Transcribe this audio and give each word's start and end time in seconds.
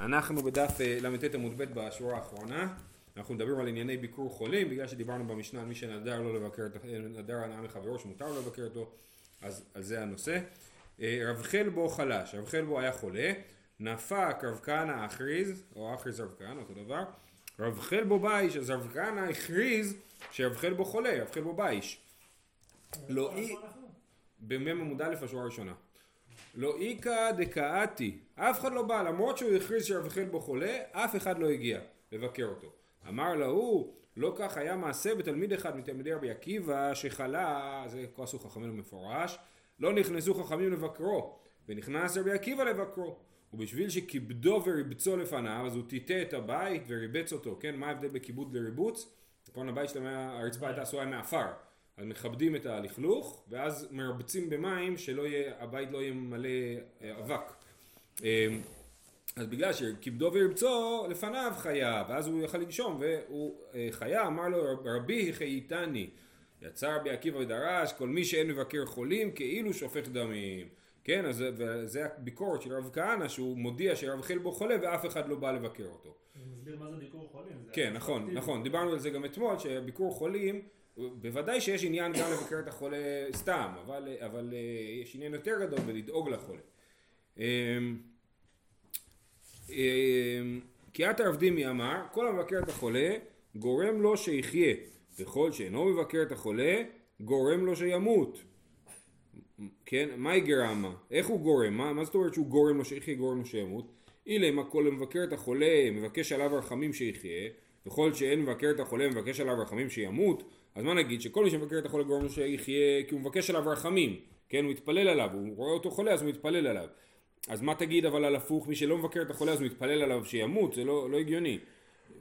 אנחנו 0.00 0.42
בדף 0.42 0.80
אה, 0.80 0.98
ל"ט 1.00 1.34
עמוד 1.34 1.58
ב' 1.58 1.64
בשורה 1.74 2.16
האחרונה, 2.16 2.74
אנחנו 3.16 3.34
מדברים 3.34 3.58
על 3.58 3.68
ענייני 3.68 3.96
ביקור 3.96 4.30
חולים, 4.30 4.70
בגלל 4.70 4.86
שדיברנו 4.86 5.26
במשנה 5.26 5.60
על 5.60 5.66
מי 5.66 5.74
שנדר 5.74 6.22
לא 6.22 6.34
לבקר, 6.34 6.62
נדר 7.08 7.36
הנאה 7.36 7.60
מחברו 7.60 7.98
שמותר 7.98 8.28
לו 8.28 8.40
לבקר 8.40 8.64
אותו, 8.64 8.90
אז 9.42 9.64
על 9.74 9.82
זה 9.82 10.02
הנושא. 10.02 10.38
אה, 11.00 11.20
רב 11.26 11.42
חלבו 11.42 11.88
חלש, 11.88 12.34
רב 12.34 12.46
חלבו 12.46 12.80
היה 12.80 12.92
חולה, 12.92 13.32
נפק 13.80 14.36
רב 14.42 14.60
כהנא 14.62 14.92
הכריז, 14.92 15.64
או 15.76 15.94
הכריז 15.94 16.20
רב 16.20 16.34
כהנא, 16.38 16.60
אותו 16.60 16.74
דבר, 16.74 17.04
רב 17.58 17.80
חלבו 17.80 18.18
בייש, 18.18 18.56
אז 18.56 18.70
רב 18.70 18.88
כהנא 18.94 19.20
הכריז 19.20 19.94
שרב 20.30 20.56
חלבו 20.56 20.84
חולה, 20.84 21.22
רב 21.22 21.30
חלבו 21.30 21.52
בייש. 21.52 22.00
לא 23.08 23.34
אי... 23.34 23.56
במ"ם 24.40 24.80
עמוד 24.80 25.02
א' 25.02 25.14
השורה 25.22 25.42
הראשונה. 25.42 25.72
לא 26.54 26.76
איכא 26.80 27.30
דקאתי, 27.30 28.18
אף 28.34 28.60
אחד 28.60 28.72
לא 28.72 28.82
בא, 28.82 29.02
למרות 29.02 29.38
שהוא 29.38 29.56
הכריז 29.56 29.84
שרב 29.84 30.08
בו 30.30 30.40
חולה, 30.40 30.78
אף 30.92 31.16
אחד 31.16 31.38
לא 31.38 31.48
הגיע 31.48 31.80
לבקר 32.12 32.44
אותו. 32.44 32.72
אמר 33.08 33.34
להוא, 33.34 33.94
לא 34.16 34.34
כך 34.36 34.56
היה 34.56 34.76
מעשה 34.76 35.14
בתלמיד 35.14 35.52
אחד 35.52 35.76
מתלמידי 35.76 36.12
רבי 36.12 36.30
עקיבא 36.30 36.94
שחלה, 36.94 37.84
זה 37.86 38.04
כעסו 38.16 38.38
חכמים 38.38 38.76
מפורש, 38.76 39.38
לא 39.80 39.92
נכנסו 39.92 40.34
חכמים 40.34 40.72
לבקרו, 40.72 41.38
ונכנס 41.68 42.16
רבי 42.16 42.32
עקיבא 42.32 42.64
לבקרו. 42.64 43.16
ובשביל 43.52 43.90
שכיבדו 43.90 44.62
וריבצו 44.66 45.16
לפניו, 45.16 45.66
אז 45.66 45.76
הוא 45.76 45.82
טיטא 45.88 46.22
את 46.22 46.34
הבית 46.34 46.82
וריבץ 46.88 47.32
אותו, 47.32 47.56
כן? 47.60 47.76
מה 47.76 47.88
ההבדל 47.88 48.08
בכיבוד 48.08 48.54
לריבוץ? 48.54 49.14
נכון, 49.50 49.68
הבית 49.68 49.90
שלהם, 49.90 50.06
הרצפה 50.06 50.66
הייתה 50.66 50.82
עשויה 50.82 51.06
מעפר. 51.06 51.46
אז 51.98 52.06
מכבדים 52.06 52.56
את 52.56 52.66
הלכלוך, 52.66 53.44
ואז 53.48 53.88
מרבצים 53.90 54.50
במים 54.50 54.96
שהבית 54.96 55.90
לא 55.90 55.98
יהיה 55.98 56.12
מלא 56.12 56.48
אה, 57.02 57.18
אבק. 57.18 57.52
אה, 58.24 58.46
אז 59.36 59.46
בגלל 59.46 59.72
שכיבדו 59.72 60.30
ורבצו 60.34 61.06
לפניו 61.10 61.52
חיה, 61.56 62.04
ואז 62.08 62.26
הוא 62.26 62.42
יכל 62.42 62.58
לנשום, 62.58 63.00
והוא 63.00 63.60
אה, 63.74 63.88
חיה, 63.90 64.26
אמר 64.26 64.48
לו 64.48 64.62
רבי 64.84 65.32
חייתני, 65.32 66.10
יצא 66.62 66.96
רבי 66.96 67.10
עקיבא 67.10 67.38
ודרש, 67.38 67.92
כל 67.92 68.08
מי 68.08 68.24
שאין 68.24 68.48
מבקר 68.48 68.86
חולים 68.86 69.32
כאילו 69.32 69.74
שופך 69.74 70.08
דמים. 70.08 70.68
כן, 71.04 71.26
אז 71.26 71.44
זה 71.84 72.06
הביקורת 72.06 72.62
של 72.62 72.72
רב 72.72 72.90
כהנא, 72.92 73.28
שהוא 73.28 73.56
מודיע 73.56 73.96
שרב 73.96 74.22
חלבו 74.22 74.52
חולה 74.52 74.74
ואף 74.82 75.06
אחד 75.06 75.28
לא 75.28 75.36
בא 75.36 75.52
לבקר 75.52 75.86
אותו. 75.86 76.14
זה 76.34 76.40
מסביר 76.50 76.78
מה 76.78 76.90
זה 76.90 76.96
ביקור 76.96 77.28
חולים. 77.32 77.56
כן, 77.72 77.92
נכון, 77.92 78.30
נכון, 78.30 78.62
דיברנו 78.62 78.90
על 78.90 78.98
זה 78.98 79.10
גם 79.10 79.24
אתמול, 79.24 79.58
שביקור 79.58 80.14
חולים 80.14 80.62
בוודאי 80.98 81.60
שיש 81.60 81.84
עניין 81.84 82.12
גם 82.12 82.32
לבקר 82.32 82.58
את 82.58 82.68
החולה 82.68 83.26
סתם, 83.34 83.70
אבל, 83.84 84.08
אבל 84.26 84.48
אה, 84.52 85.02
יש 85.02 85.14
עניין 85.14 85.34
יותר 85.34 85.56
גדול 85.60 85.80
בלדאוג 85.80 86.28
לחולה. 86.28 86.60
אמ, 87.38 87.96
אמ, 89.70 90.60
כי 90.92 91.10
את 91.10 91.20
הרב 91.20 91.36
דימי 91.36 91.68
אמר, 91.70 92.02
כל 92.12 92.28
המבקר 92.28 92.58
את 92.58 92.68
החולה 92.68 93.14
גורם 93.56 94.02
לו 94.02 94.16
שיחיה, 94.16 94.74
וכל 95.18 95.52
שאינו 95.52 95.84
מבקר 95.84 96.22
את 96.22 96.32
החולה 96.32 96.82
גורם 97.20 97.66
לו 97.66 97.76
שימות. 97.76 98.38
כן, 99.86 100.08
מהי 100.16 100.40
גרמה? 100.40 100.94
איך 101.10 101.26
הוא 101.26 101.40
גורם? 101.40 101.74
מה, 101.74 101.92
מה 101.92 102.04
זאת 102.04 102.14
אומרת 102.14 102.34
שהוא 102.34 102.46
גורם 102.46 102.78
לו 102.78 102.84
שיחיה, 102.84 103.14
גורם 103.14 103.38
לו 103.38 103.46
שימות? 103.46 103.92
אילם 104.26 104.58
הכל 104.58 104.86
המבקר 104.86 105.24
את 105.24 105.32
החולה 105.32 105.90
מבקש 105.92 106.32
עליו 106.32 106.50
רחמים 106.58 106.92
שיחיה, 106.92 107.48
וכל 107.86 108.14
שאין 108.14 108.42
מבקר 108.42 108.70
את 108.70 108.80
החולה 108.80 109.08
מבקש 109.08 109.40
עליו 109.40 109.62
רחמים 109.62 109.90
שימות, 109.90 110.42
אז 110.74 110.84
מה 110.84 110.94
נגיד 110.94 111.20
שכל 111.20 111.44
מי 111.44 111.50
שמבקר 111.50 111.78
את 111.78 111.86
החולה 111.86 112.04
גורם 112.04 112.22
לו 112.22 112.30
שיחיה 112.30 113.02
כי 113.08 113.14
הוא 113.14 113.20
מבקש 113.20 113.50
עליו 113.50 113.62
רחמים, 113.66 114.16
כן 114.48 114.64
הוא 114.64 114.72
מתפלל 114.72 115.08
עליו, 115.08 115.30
הוא 115.32 115.56
רואה 115.56 115.72
אותו 115.72 115.90
חולה 115.90 116.12
אז 116.12 116.22
הוא 116.22 116.28
מתפלל 116.28 116.66
עליו. 116.66 116.88
אז 117.48 117.62
מה 117.62 117.74
תגיד 117.74 118.06
אבל 118.06 118.24
על 118.24 118.36
הפוך, 118.36 118.68
מי 118.68 118.76
שלא 118.76 118.98
מבקר 118.98 119.22
את 119.22 119.30
החולה 119.30 119.52
אז 119.52 119.60
הוא 119.60 119.66
מתפלל 119.66 120.02
עליו 120.02 120.24
שימות, 120.24 120.74
זה 120.74 120.84
לא, 120.84 121.10
לא 121.10 121.18
הגיוני. 121.18 121.58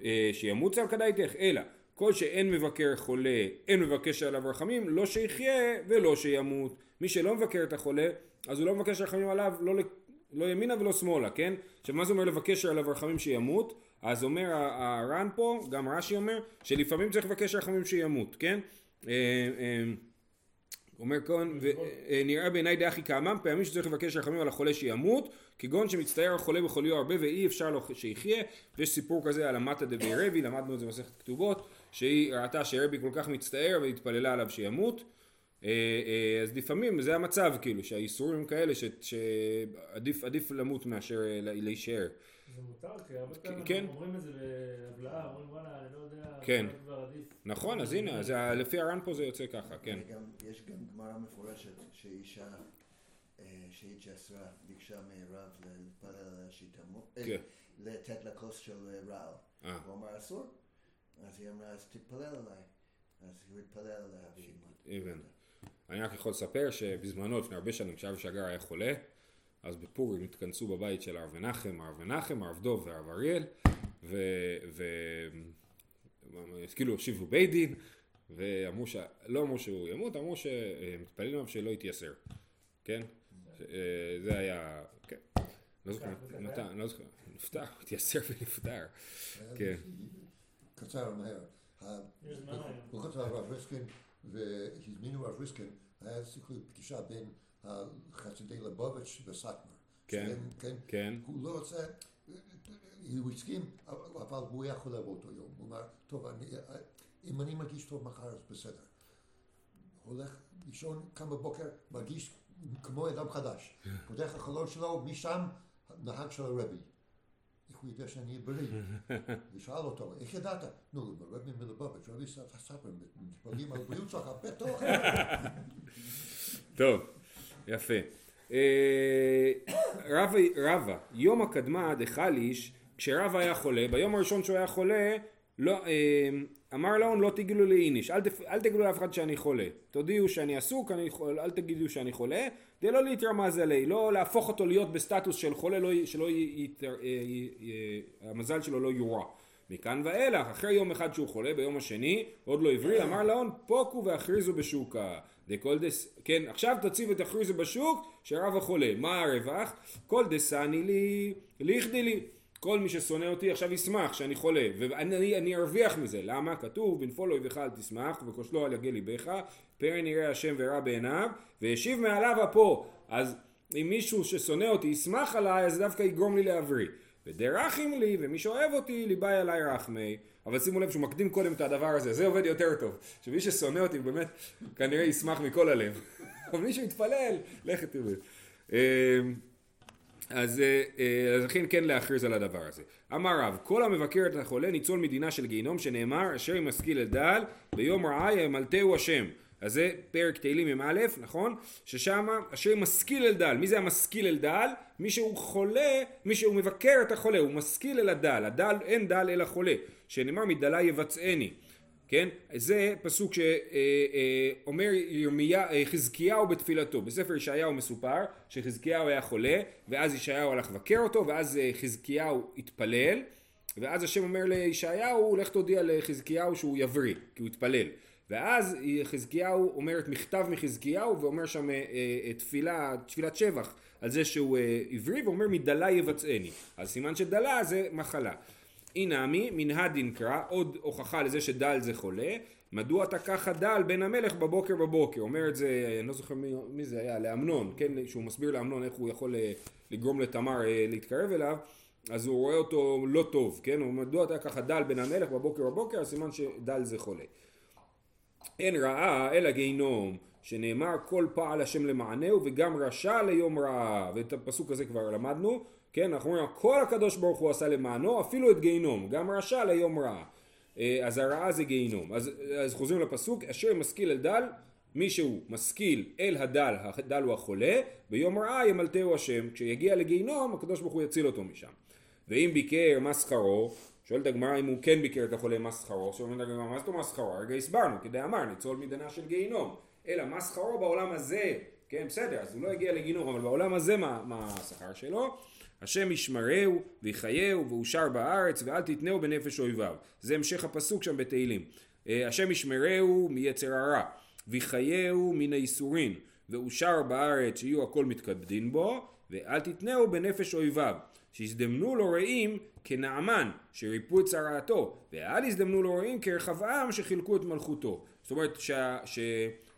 אה, 0.04 0.30
שימות 0.34 0.74
זה 0.74 0.82
על 0.82 0.88
כדאיתך, 0.88 1.36
אלא 1.40 1.62
כל 1.96 2.14
שאין 2.14 2.52
מבקר 2.52 2.96
חולה, 2.96 3.48
אין 3.68 3.80
מבקש 3.80 4.24
עליו 4.24 4.42
רחמים, 4.46 4.90
לא 4.90 5.06
שיחיה 5.06 5.76
ולא 5.88 6.16
שימות. 6.16 6.76
מי 7.02 7.10
שלא 7.10 7.36
מבקר 7.36 7.64
את 7.64 7.74
החולה, 7.74 8.10
אז 8.48 8.60
הוא 8.60 8.66
לא 8.66 8.76
מבקש 8.76 9.02
רחמים 9.02 9.30
עליו, 9.30 9.54
לא, 9.62 9.74
לא 10.34 10.46
ימינה 10.46 10.74
ולא 10.80 10.94
שמאלה, 10.94 11.30
כן? 11.30 11.54
עכשיו 11.82 11.96
מה 11.96 12.06
זה 12.06 12.14
אומר 12.14 12.26
לבקש 12.26 12.66
עליו 12.66 12.90
רחמים 12.90 13.20
שימות? 13.20 13.82
אז 14.02 14.24
אומר 14.24 14.52
הר"ן 14.54 15.30
פה, 15.36 15.68
גם 15.70 15.90
רש"י 15.90 16.16
אומר, 16.16 16.40
שלפעמים 16.64 17.12
צריך 17.12 17.26
לבקש 17.26 17.56
רחמים 17.56 17.86
שימות, 17.86 18.36
כן? 18.40 18.60
אה, 19.08 19.14
אה, 19.60 19.84
אומר 21.00 21.22
כאן, 21.22 21.60
אה, 22.10 22.22
נראה 22.26 22.50
בעיניי 22.50 22.76
דאחי 22.76 23.04
כאמם, 23.04 23.38
פעמים 23.44 23.66
שצריך 23.66 23.88
לבקש 23.88 24.18
רחמים 24.18 24.40
על 24.40 24.48
החולה 24.48 24.74
שימות, 24.74 25.34
כגון 25.60 25.90
שמצטער 25.90 26.36
החולה 26.36 26.62
בחוליו 26.62 26.96
הרבה 26.96 27.16
ואי 27.20 27.46
אפשר 27.46 27.70
לו 27.70 27.82
שיחיה, 27.94 28.44
ויש 28.78 28.90
סיפור 28.90 29.22
כזה 29.26 29.50
על 29.50 29.56
המטה 29.56 29.86
דבי 29.86 30.16
רבי, 30.16 30.42
למדנו 30.42 30.74
את 30.74 30.80
זה 30.80 30.86
במסכת 30.86 31.20
כתובות, 31.20 31.68
שהיא 31.92 32.34
ראתה 32.34 32.66
שרבי 32.66 33.00
כל 33.00 33.10
כך 33.14 33.28
מצטער 33.28 33.80
והתפללה 33.82 34.34
עליו 34.34 34.50
שימות, 34.50 35.04
אז 36.44 36.56
לפעמים 36.56 37.02
זה 37.02 37.16
המצב 37.16 37.54
כאילו, 37.62 37.84
שהאיסורים 37.84 38.46
כאלה 38.46 38.74
שעדיף 39.02 40.52
למות 40.52 40.86
מאשר 40.86 41.20
להישאר. 41.42 42.08
זה 42.56 42.62
מותר, 42.62 43.04
כי 43.08 43.18
הרבה 43.18 43.36
פעמים 43.36 43.66
כן. 43.66 43.86
אומרים 43.88 44.16
את 44.16 44.22
זה 44.22 44.32
בהבלעה, 44.32 45.30
אומרים 45.30 45.50
וואלה, 45.50 45.82
אני 45.82 45.94
לא 45.94 45.98
יודע, 45.98 46.40
כן. 46.42 46.66
נכון, 47.46 47.82
אז 47.82 47.94
הנה, 47.94 48.20
אז 48.20 48.30
לפי 48.56 48.80
הר"ן 48.80 49.00
פה 49.06 49.14
זה 49.14 49.24
יוצא 49.24 49.48
ככה, 49.48 49.78
כן. 49.78 50.00
יש 50.50 50.64
גם 50.66 50.76
גמרא 50.94 51.18
מפורשת 51.18 51.74
שאישה 51.92 52.48
אה, 53.40 53.66
שהתג'סרה 53.70 54.48
ביקשה 54.68 55.02
מרב 55.02 55.50
להתפלל 55.66 56.16
עליה 56.16 56.52
שתמות, 56.52 57.18
אה, 57.18 57.26
כן. 57.26 57.42
לתת 57.80 58.26
לה 58.26 58.32
כוס 58.32 58.58
של 58.58 58.88
אה, 58.88 59.00
רעל. 59.08 59.34
הוא 59.86 59.94
אמר 59.94 60.18
אסור, 60.18 60.54
אז 61.24 61.40
היא 61.40 61.50
אמרה 61.50 61.68
אז 61.68 61.86
תתפלל 61.86 62.24
עליי. 62.24 62.64
אז 63.22 63.44
הוא 63.50 63.60
התפלל 63.60 63.92
עליה 63.92 64.22
והיא 64.36 65.02
הבנתי. 65.02 65.30
אני 65.90 66.02
רק 66.02 66.14
יכול 66.14 66.32
לספר 66.32 66.72
שבזמנו, 66.72 67.40
לפני 67.40 67.56
הרבה 67.56 67.74
שנים, 67.74 67.96
כשאבי 67.96 68.20
שגר 68.20 68.46
היה 68.46 68.60
חולה, 68.60 68.94
אז 69.64 69.76
בפורים 69.76 70.24
התכנסו 70.24 70.68
בבית 70.68 71.02
של 71.02 71.18
הרב 71.18 71.34
מנחם, 71.34 71.82
הרב 71.82 72.04
מנחם, 72.04 72.44
הרב 72.44 72.60
דוב 72.62 72.88
והרב 72.88 73.10
אריאל, 73.10 73.44
וכאילו 76.34 76.94
הושיבו 76.94 77.26
בית 77.26 77.52
דין, 77.52 77.76
ואמרו, 78.30 78.88
ש... 78.88 78.96
לא 79.28 79.42
אמרו 79.42 79.60
שהוא 79.60 79.88
ימות, 79.88 80.16
אמרו 80.16 80.36
שמתפללים 80.36 81.34
עליו 81.34 81.48
שלא 81.48 81.70
יתייסר, 81.70 82.14
כן? 82.84 83.02
זה 84.24 84.38
היה, 84.38 84.84
כן. 85.08 85.16
לא 85.86 85.94
זוכר, 85.94 86.10
מתי, 86.40 86.62
לא 86.76 86.88
זוכר, 86.88 87.04
נפטר, 87.36 87.64
התייסר 87.82 88.20
ונפטר, 88.30 88.86
כן. 89.56 89.76
קצר 90.76 91.14
מהר. 91.14 91.40
הוא 92.92 93.04
כתב 93.04 93.20
הרב 93.20 93.52
ריסקין, 93.52 93.86
והזמינו 94.32 95.26
הרב 95.26 95.40
ריסקין, 95.40 95.70
היה 96.02 96.26
סיכוי 96.26 96.62
פגישה 96.74 97.02
בין 97.02 97.30
חסידי 98.14 98.60
לבוביץ' 98.60 99.22
וסאטמר. 99.26 99.72
כן, 100.08 100.38
כן, 100.60 100.76
כן. 100.88 101.20
הוא 101.26 101.44
לא 101.44 101.58
רוצה, 101.60 101.86
הוא 103.20 103.32
הסכים, 103.32 103.72
אבל 103.88 104.44
הוא 104.50 104.64
היה 104.64 104.76
חולה 104.76 105.02
באותו 105.02 105.32
יום. 105.32 105.52
הוא 105.58 105.68
אמר, 105.68 105.88
טוב, 106.08 106.26
אני, 106.26 106.46
אם 107.26 107.42
אני 107.42 107.56
מרגיש 107.56 107.86
טוב 107.86 108.04
מחר 108.04 108.28
אז 108.28 108.42
בסדר. 108.52 108.84
הולך 110.04 110.38
לישון, 110.66 111.10
קם 111.14 111.30
בבוקר, 111.30 111.70
מרגיש 111.92 112.34
כמו 112.84 113.10
אדם 113.10 113.30
חדש. 113.30 113.80
פותח 114.08 114.36
החלון 114.36 114.68
שלו, 114.68 115.06
משם 115.06 115.42
נהג 116.04 116.32
של 116.32 116.44
הרבי. 116.44 116.78
איך 117.70 117.78
הוא 117.78 117.92
יודע 117.92 118.08
שאני 118.08 118.40
בריא? 118.40 118.68
ושאל 119.56 119.74
אותו, 119.74 120.14
איך 120.20 120.34
ידעת? 120.34 120.64
נו, 120.94 121.16
רבי 121.32 121.52
מלבוביץ', 121.60 122.10
רבי 122.10 122.28
סאטמר, 122.28 122.92
מתפללים 123.22 123.74
על 123.74 123.84
בריאות 123.84 124.10
שלך, 124.10 124.30
בטוח. 124.44 124.82
טוב. 126.76 127.02
יפה. 127.68 127.94
אה, 128.52 129.52
רבא, 130.58 130.98
יום 131.12 131.42
הקדמה 131.42 131.96
דחליש, 131.96 132.74
כשרבא 132.98 133.40
היה 133.40 133.56
חולה, 133.56 133.88
ביום 133.92 134.16
הראשון 134.16 134.44
שהוא 134.44 134.58
היה 134.58 134.68
חולה, 134.68 135.16
לא, 135.60 135.86
אה, 135.86 136.30
אמר 136.74 136.98
לאון 136.98 137.20
לא 137.20 137.30
תגידו 137.30 137.66
לי 137.66 137.86
איניש, 137.86 138.12
אל, 138.12 138.22
אל 138.48 138.60
תגידו 138.60 138.80
לאף 138.80 138.98
אחד 138.98 139.14
שאני 139.14 139.38
חולה, 139.38 139.68
תודיעו 139.92 140.30
שאני 140.30 140.58
עסוק, 140.58 140.92
אני, 140.92 141.10
אל 141.40 141.50
תגידו 141.50 141.90
שאני 141.90 142.12
חולה, 142.12 142.48
כדי 142.80 142.92
לא 142.92 143.04
להתרמז 143.04 143.58
עלי, 143.58 143.86
לא 143.86 144.14
להפוך 144.14 144.48
אותו 144.48 144.66
להיות 144.66 144.94
בסטטוס 144.94 145.36
של 145.36 145.54
חולה, 145.54 145.80
לא, 145.80 146.06
שלא 146.06 146.28
יתר, 146.32 146.96
אה, 147.04 148.30
המזל 148.30 148.62
שלו 148.62 148.80
לא 148.80 148.92
יורע. 148.92 149.26
מכאן 149.70 150.02
ואילך, 150.06 150.48
אחרי 150.48 150.74
יום 150.74 150.92
אחד 150.92 151.14
שהוא 151.14 151.28
חולה, 151.28 151.54
ביום 151.54 151.78
השני, 151.78 152.26
עוד 152.46 152.62
לא 152.62 152.72
הבריא, 152.72 153.04
אמר 153.04 153.24
לאון 153.24 153.50
פוקו 153.68 154.06
והכריזו 154.06 154.54
בשוקה. 154.54 155.20
דכל 155.48 155.80
דס, 155.80 156.20
כן, 156.26 156.44
עכשיו 156.48 156.78
תציב 156.82 157.12
את 157.12 157.20
הכריזו 157.20 157.54
בשוק, 157.54 158.12
שרב 158.24 158.58
החולה. 158.58 158.94
מה 158.98 159.22
הרווח? 159.22 159.74
כל 160.08 160.26
דסני 160.30 160.84
לי, 160.84 161.34
ליכדי 161.60 162.04
לי. 162.04 162.22
כל 162.60 162.80
מי 162.80 162.90
ששונא 162.90 163.26
אותי 163.26 163.52
עכשיו 163.52 163.74
ישמח 163.74 164.14
שאני 164.14 164.36
חולה, 164.36 164.68
ואני 164.78 165.38
אני 165.38 165.56
ארוויח 165.56 165.98
מזה. 165.98 166.22
למה? 166.24 166.56
כתוב, 166.56 167.00
בנפול 167.00 167.32
אויבך 167.32 167.58
אל 167.58 167.70
תשמח, 167.70 168.24
וכושלו 168.28 168.66
על 168.66 168.74
יגל 168.74 168.90
ליבך, 168.90 169.32
פרן 169.78 170.08
יראה 170.08 170.30
השם 170.30 170.56
ורע 170.58 170.80
בעיניו, 170.80 171.30
והשיב 171.62 172.00
מעליו 172.00 172.44
אפו. 172.44 172.86
אז 173.10 173.36
אם 173.76 173.88
מישהו 173.90 174.24
ששונא 174.24 174.66
אותי 174.66 174.88
ישמח 174.88 175.36
עליי, 175.36 175.66
אז 175.66 175.78
דווקא 175.78 176.04
יגרום 176.04 176.38
לי 176.38 176.44
להבריא. 176.44 176.88
ודרכים 177.28 178.00
לי, 178.00 178.18
ומי 178.20 178.40
שאוהב 178.40 178.74
אותי, 178.74 179.06
ליבאי 179.06 179.36
עליי 179.36 179.64
רחמי. 179.64 180.18
אבל 180.46 180.60
שימו 180.60 180.80
לב 180.80 180.92
שהוא 180.92 181.02
מקדים 181.02 181.30
קודם 181.30 181.54
את 181.54 181.62
הדבר 181.62 181.86
הזה, 181.88 182.14
זה 182.14 182.26
עובד 182.26 182.46
יותר 182.46 182.76
טוב. 182.80 182.98
שמי 183.22 183.40
ששונא 183.40 183.80
אותי 183.80 184.00
באמת 184.00 184.28
כנראה 184.76 185.04
ישמח 185.04 185.42
מכל 185.42 185.70
הלב. 185.70 186.02
אבל 186.52 186.60
מי 186.60 186.74
שמתפלל, 186.74 187.36
לכת 187.66 187.92
תראו. 187.92 188.12
אז, 190.30 190.64
אז 191.36 191.44
לכן 191.46 191.66
כן 191.70 191.84
להכריז 191.84 192.24
על 192.24 192.34
הדבר 192.34 192.62
הזה. 192.68 192.84
אמר 193.14 193.40
רב, 193.40 193.58
כל 193.64 193.84
המבקר 193.84 194.24
את 194.28 194.36
החולה 194.36 194.72
ניצול 194.72 195.00
מדינה 195.00 195.32
של 195.32 195.46
גיהינום 195.46 195.80
שנאמר 195.80 196.36
אשר 196.36 196.58
אם 196.58 196.68
משכיל 196.68 197.00
לדל 197.02 197.42
ביום 197.76 198.06
רעה 198.06 198.34
ימלטהו 198.34 198.96
השם. 198.96 199.26
אז 199.62 199.74
זה 199.74 199.92
פרק 200.12 200.38
תהילים 200.38 200.78
מ"א, 200.78 200.94
נכון? 201.22 201.56
ששם 201.86 202.28
אשר 202.54 202.76
משכיל 202.76 203.26
אל 203.26 203.34
דל. 203.34 203.58
מי 203.58 203.68
זה 203.68 203.78
המשכיל 203.78 204.28
אל 204.28 204.38
דל? 204.38 204.68
מי 205.00 205.10
שהוא 205.10 205.38
חולה, 205.38 206.02
מי 206.26 206.36
שהוא 206.36 206.56
מבקר 206.56 206.96
את 207.02 207.12
החולה, 207.12 207.40
הוא 207.40 207.52
משכיל 207.52 208.00
אל 208.00 208.10
הדל. 208.10 208.46
הדל, 208.46 208.76
אין 208.86 209.08
דל 209.08 209.30
אלא 209.30 209.46
חולה. 209.46 209.74
שנאמר 210.08 210.46
מדלה 210.46 210.82
יבצעני. 210.82 211.54
כן? 212.08 212.30
זה 212.54 212.94
פסוק 213.02 213.34
שאומר 213.34 214.90
ירמיה, 214.94 215.68
חזקיהו 215.86 216.48
בתפילתו. 216.48 217.02
בספר 217.02 217.36
ישעיהו 217.36 217.74
מסופר 217.74 218.26
שחזקיהו 218.50 219.08
היה 219.08 219.22
חולה, 219.22 219.62
ואז 219.88 220.16
ישעיהו 220.16 220.52
הלך 220.52 220.72
לבקר 220.72 221.00
אותו, 221.00 221.28
ואז 221.28 221.60
חזקיהו 221.82 222.48
התפלל, 222.58 223.20
ואז 223.78 224.04
השם 224.04 224.24
אומר 224.24 224.44
לישעיהו, 224.46 225.36
לך 225.36 225.50
תודיע 225.50 225.82
לחזקיהו 225.84 226.56
שהוא 226.56 226.78
יבריא, 226.78 227.16
כי 227.36 227.42
הוא 227.42 227.48
התפלל. 227.48 227.88
ואז 228.30 228.78
חזקיהו 229.04 229.74
אומר 229.76 230.00
את 230.00 230.08
מכתב 230.08 230.46
מחזקיהו 230.50 231.22
ואומר 231.22 231.46
שם 231.46 231.70
אה, 231.70 231.76
אה, 232.26 232.34
תפילה, 232.34 232.96
תפילת 233.08 233.36
שבח 233.36 233.76
על 234.02 234.10
זה 234.10 234.26
שהוא 234.26 234.58
אה, 234.58 234.82
עברי 234.92 235.22
ואומר 235.22 235.48
מדלה 235.48 235.92
יבצעני 235.92 236.52
אז 236.78 236.90
סימן 236.90 237.16
שדלה 237.16 237.64
זה 237.64 237.88
מחלה 237.92 238.34
אינמי 238.98 239.50
מנהד 239.54 239.94
דנקרא 239.94 240.42
עוד 240.50 240.78
הוכחה 240.82 241.24
לזה 241.24 241.42
שדל 241.42 241.78
זה 241.80 241.94
חולה. 241.94 242.36
מדוע 242.72 243.04
אתה 243.04 243.20
ככה 243.20 243.54
דל 243.54 243.84
בן 243.88 244.02
המלך 244.02 244.36
בבוקר 244.36 244.76
בבוקר? 244.76 245.22
אומר 245.22 245.50
את 245.50 245.56
זה 245.56 245.98
אני 246.00 246.08
לא 246.08 246.14
זוכר 246.14 246.36
מי, 246.36 246.54
מי 246.70 246.86
זה 246.86 247.00
היה 247.00 247.20
לאמנון 247.20 247.74
כן? 247.78 247.92
שהוא 248.06 248.24
מסביר 248.24 248.52
לאמנון 248.52 248.84
איך 248.84 248.94
הוא 248.94 249.10
יכול 249.10 249.36
לגרום 249.92 250.22
לתמר 250.22 250.60
להתקרב 250.90 251.32
אליו. 251.32 251.58
אז 252.10 252.28
הוא 252.28 252.38
רואה 252.38 252.56
אותו 252.56 253.06
לא 253.08 253.28
טוב 253.32 253.60
כן? 253.64 253.82
הוא 253.82 253.94
מדוע 253.94 254.24
אתה 254.24 254.38
ככה 254.38 254.62
דל 254.62 254.84
בן 254.84 255.00
המלך 255.00 255.30
בבוקר 255.30 255.64
בבוקר? 255.64 256.00
אז 256.00 256.10
סימן 256.10 256.32
שדל 256.32 256.84
זה 256.84 257.00
חולה. 257.00 257.24
אין 258.60 258.76
רעה 258.76 259.34
אלא 259.34 259.52
גיהינום 259.52 260.18
שנאמר 260.48 260.96
כל 261.06 261.28
פעל 261.34 261.62
השם 261.62 261.86
למענהו 261.86 262.42
וגם 262.44 262.78
רשע 262.78 263.24
ליום 263.24 263.60
רעה. 263.60 264.12
ואת 264.16 264.34
הפסוק 264.34 264.72
הזה 264.72 264.86
כבר 264.86 265.12
למדנו 265.12 265.64
כן? 265.94 266.14
אנחנו 266.14 266.30
אומרים 266.30 266.48
כל 266.56 266.82
הקדוש 266.82 267.18
ברוך 267.18 267.40
הוא 267.40 267.50
עשה 267.50 267.68
למענו 267.68 268.22
אפילו 268.22 268.52
את 268.52 268.60
גיהינום 268.60 269.10
גם 269.10 269.32
רשע 269.32 269.66
ליום 269.66 270.00
רעה. 270.00 270.24
אה, 270.78 271.00
אז 271.04 271.18
הרעה 271.18 271.52
זה 271.52 271.64
גיהינום. 271.64 272.14
אז, 272.14 272.32
אז 272.58 272.74
חוזרים 272.74 273.02
לפסוק 273.02 273.44
אשר 273.44 273.74
משכיל 273.74 274.12
אל 274.12 274.18
דל 274.18 274.44
מי 274.96 275.10
שהוא 275.10 275.42
משכיל 275.50 276.06
אל 276.20 276.38
הדל 276.40 276.76
הדל 276.82 277.24
הוא 277.24 277.34
החולה 277.34 277.82
ביום 278.10 278.40
רעה 278.40 278.68
ימלטהו 278.68 279.16
השם. 279.16 279.50
כשיגיע 279.54 279.96
לגיהינום 279.96 280.54
הקדוש 280.54 280.82
ברוך 280.82 280.94
הוא 280.94 281.02
יציל 281.02 281.28
אותו 281.28 281.44
משם. 281.44 281.72
ואם 282.28 282.50
ביקר 282.54 282.98
מה 283.02 283.14
שכרו 283.14 283.74
שואלת 284.06 284.28
הגמרא 284.28 284.60
אם 284.60 284.66
הוא 284.66 284.78
כן 284.82 285.02
ביקר 285.02 285.24
את 285.24 285.34
החולה 285.34 285.60
מה 285.60 285.72
שכרו, 285.72 286.14
שאומרת 286.14 286.48
הגמרא 286.48 286.70
מה 286.70 286.80
זאת 286.80 286.88
אומרת 286.88 287.06
שכרו? 287.06 287.34
הרגע 287.34 287.56
הסברנו, 287.56 287.96
כדי 288.02 288.24
אמר 288.24 288.46
ניצול 288.46 288.78
מדנה 288.78 289.10
של 289.10 289.28
גיהינום, 289.28 289.76
אלא 290.08 290.26
מה 290.26 290.42
שכרו 290.42 290.80
בעולם 290.80 291.12
הזה, 291.12 291.58
כן 291.90 292.04
בסדר, 292.08 292.40
אז 292.40 292.56
הוא 292.56 292.62
לא 292.62 292.72
הגיע 292.72 292.94
לגיהינום, 292.94 293.28
אבל 293.28 293.40
בעולם 293.40 293.74
הזה 293.74 293.98
מה, 293.98 294.24
מה 294.26 294.56
השכר 294.60 294.94
שלו? 294.94 295.38
השם 295.82 296.12
ישמרהו 296.12 296.82
ויחייהו 297.04 297.70
ואושר 297.70 298.10
בארץ 298.10 298.64
ואל 298.66 298.82
תתנהו 298.82 299.22
בנפש 299.22 299.60
אויביו. 299.60 299.96
זה 300.22 300.36
המשך 300.36 300.64
הפסוק 300.64 301.04
שם 301.04 301.18
בתהילים. 301.18 301.66
אה, 302.08 302.28
השם 302.28 302.52
ישמרהו 302.52 303.30
מיצר 303.30 303.74
הרע 303.74 304.04
ויחייהו 304.48 305.34
מן 305.34 305.54
הייסורין 305.54 306.14
ואושר 306.50 307.04
בארץ 307.04 307.60
שיהיו 307.60 307.84
הכל 307.84 308.06
מתכבדין 308.06 308.72
בו 308.72 309.08
ואל 309.30 309.60
תתנהו 309.60 310.12
בנפש 310.12 310.56
אויביו. 310.56 310.96
שהזדמנו 311.34 311.96
לו 311.96 312.12
רעים 312.12 312.58
כנעמן 312.84 313.52
שריפו 313.74 314.20
את 314.20 314.26
צרעתו 314.26 314.98
ואל 315.14 315.44
יזדמנו 315.44 315.84
לו 315.84 315.96
רעים 315.96 316.22
כרחבעם 316.22 316.92
שחילקו 316.92 317.36
את 317.36 317.42
מלכותו 317.44 318.06
זאת 318.22 318.32
אומרת 318.32 318.60
ש... 318.60 318.72
ש... 319.06 319.20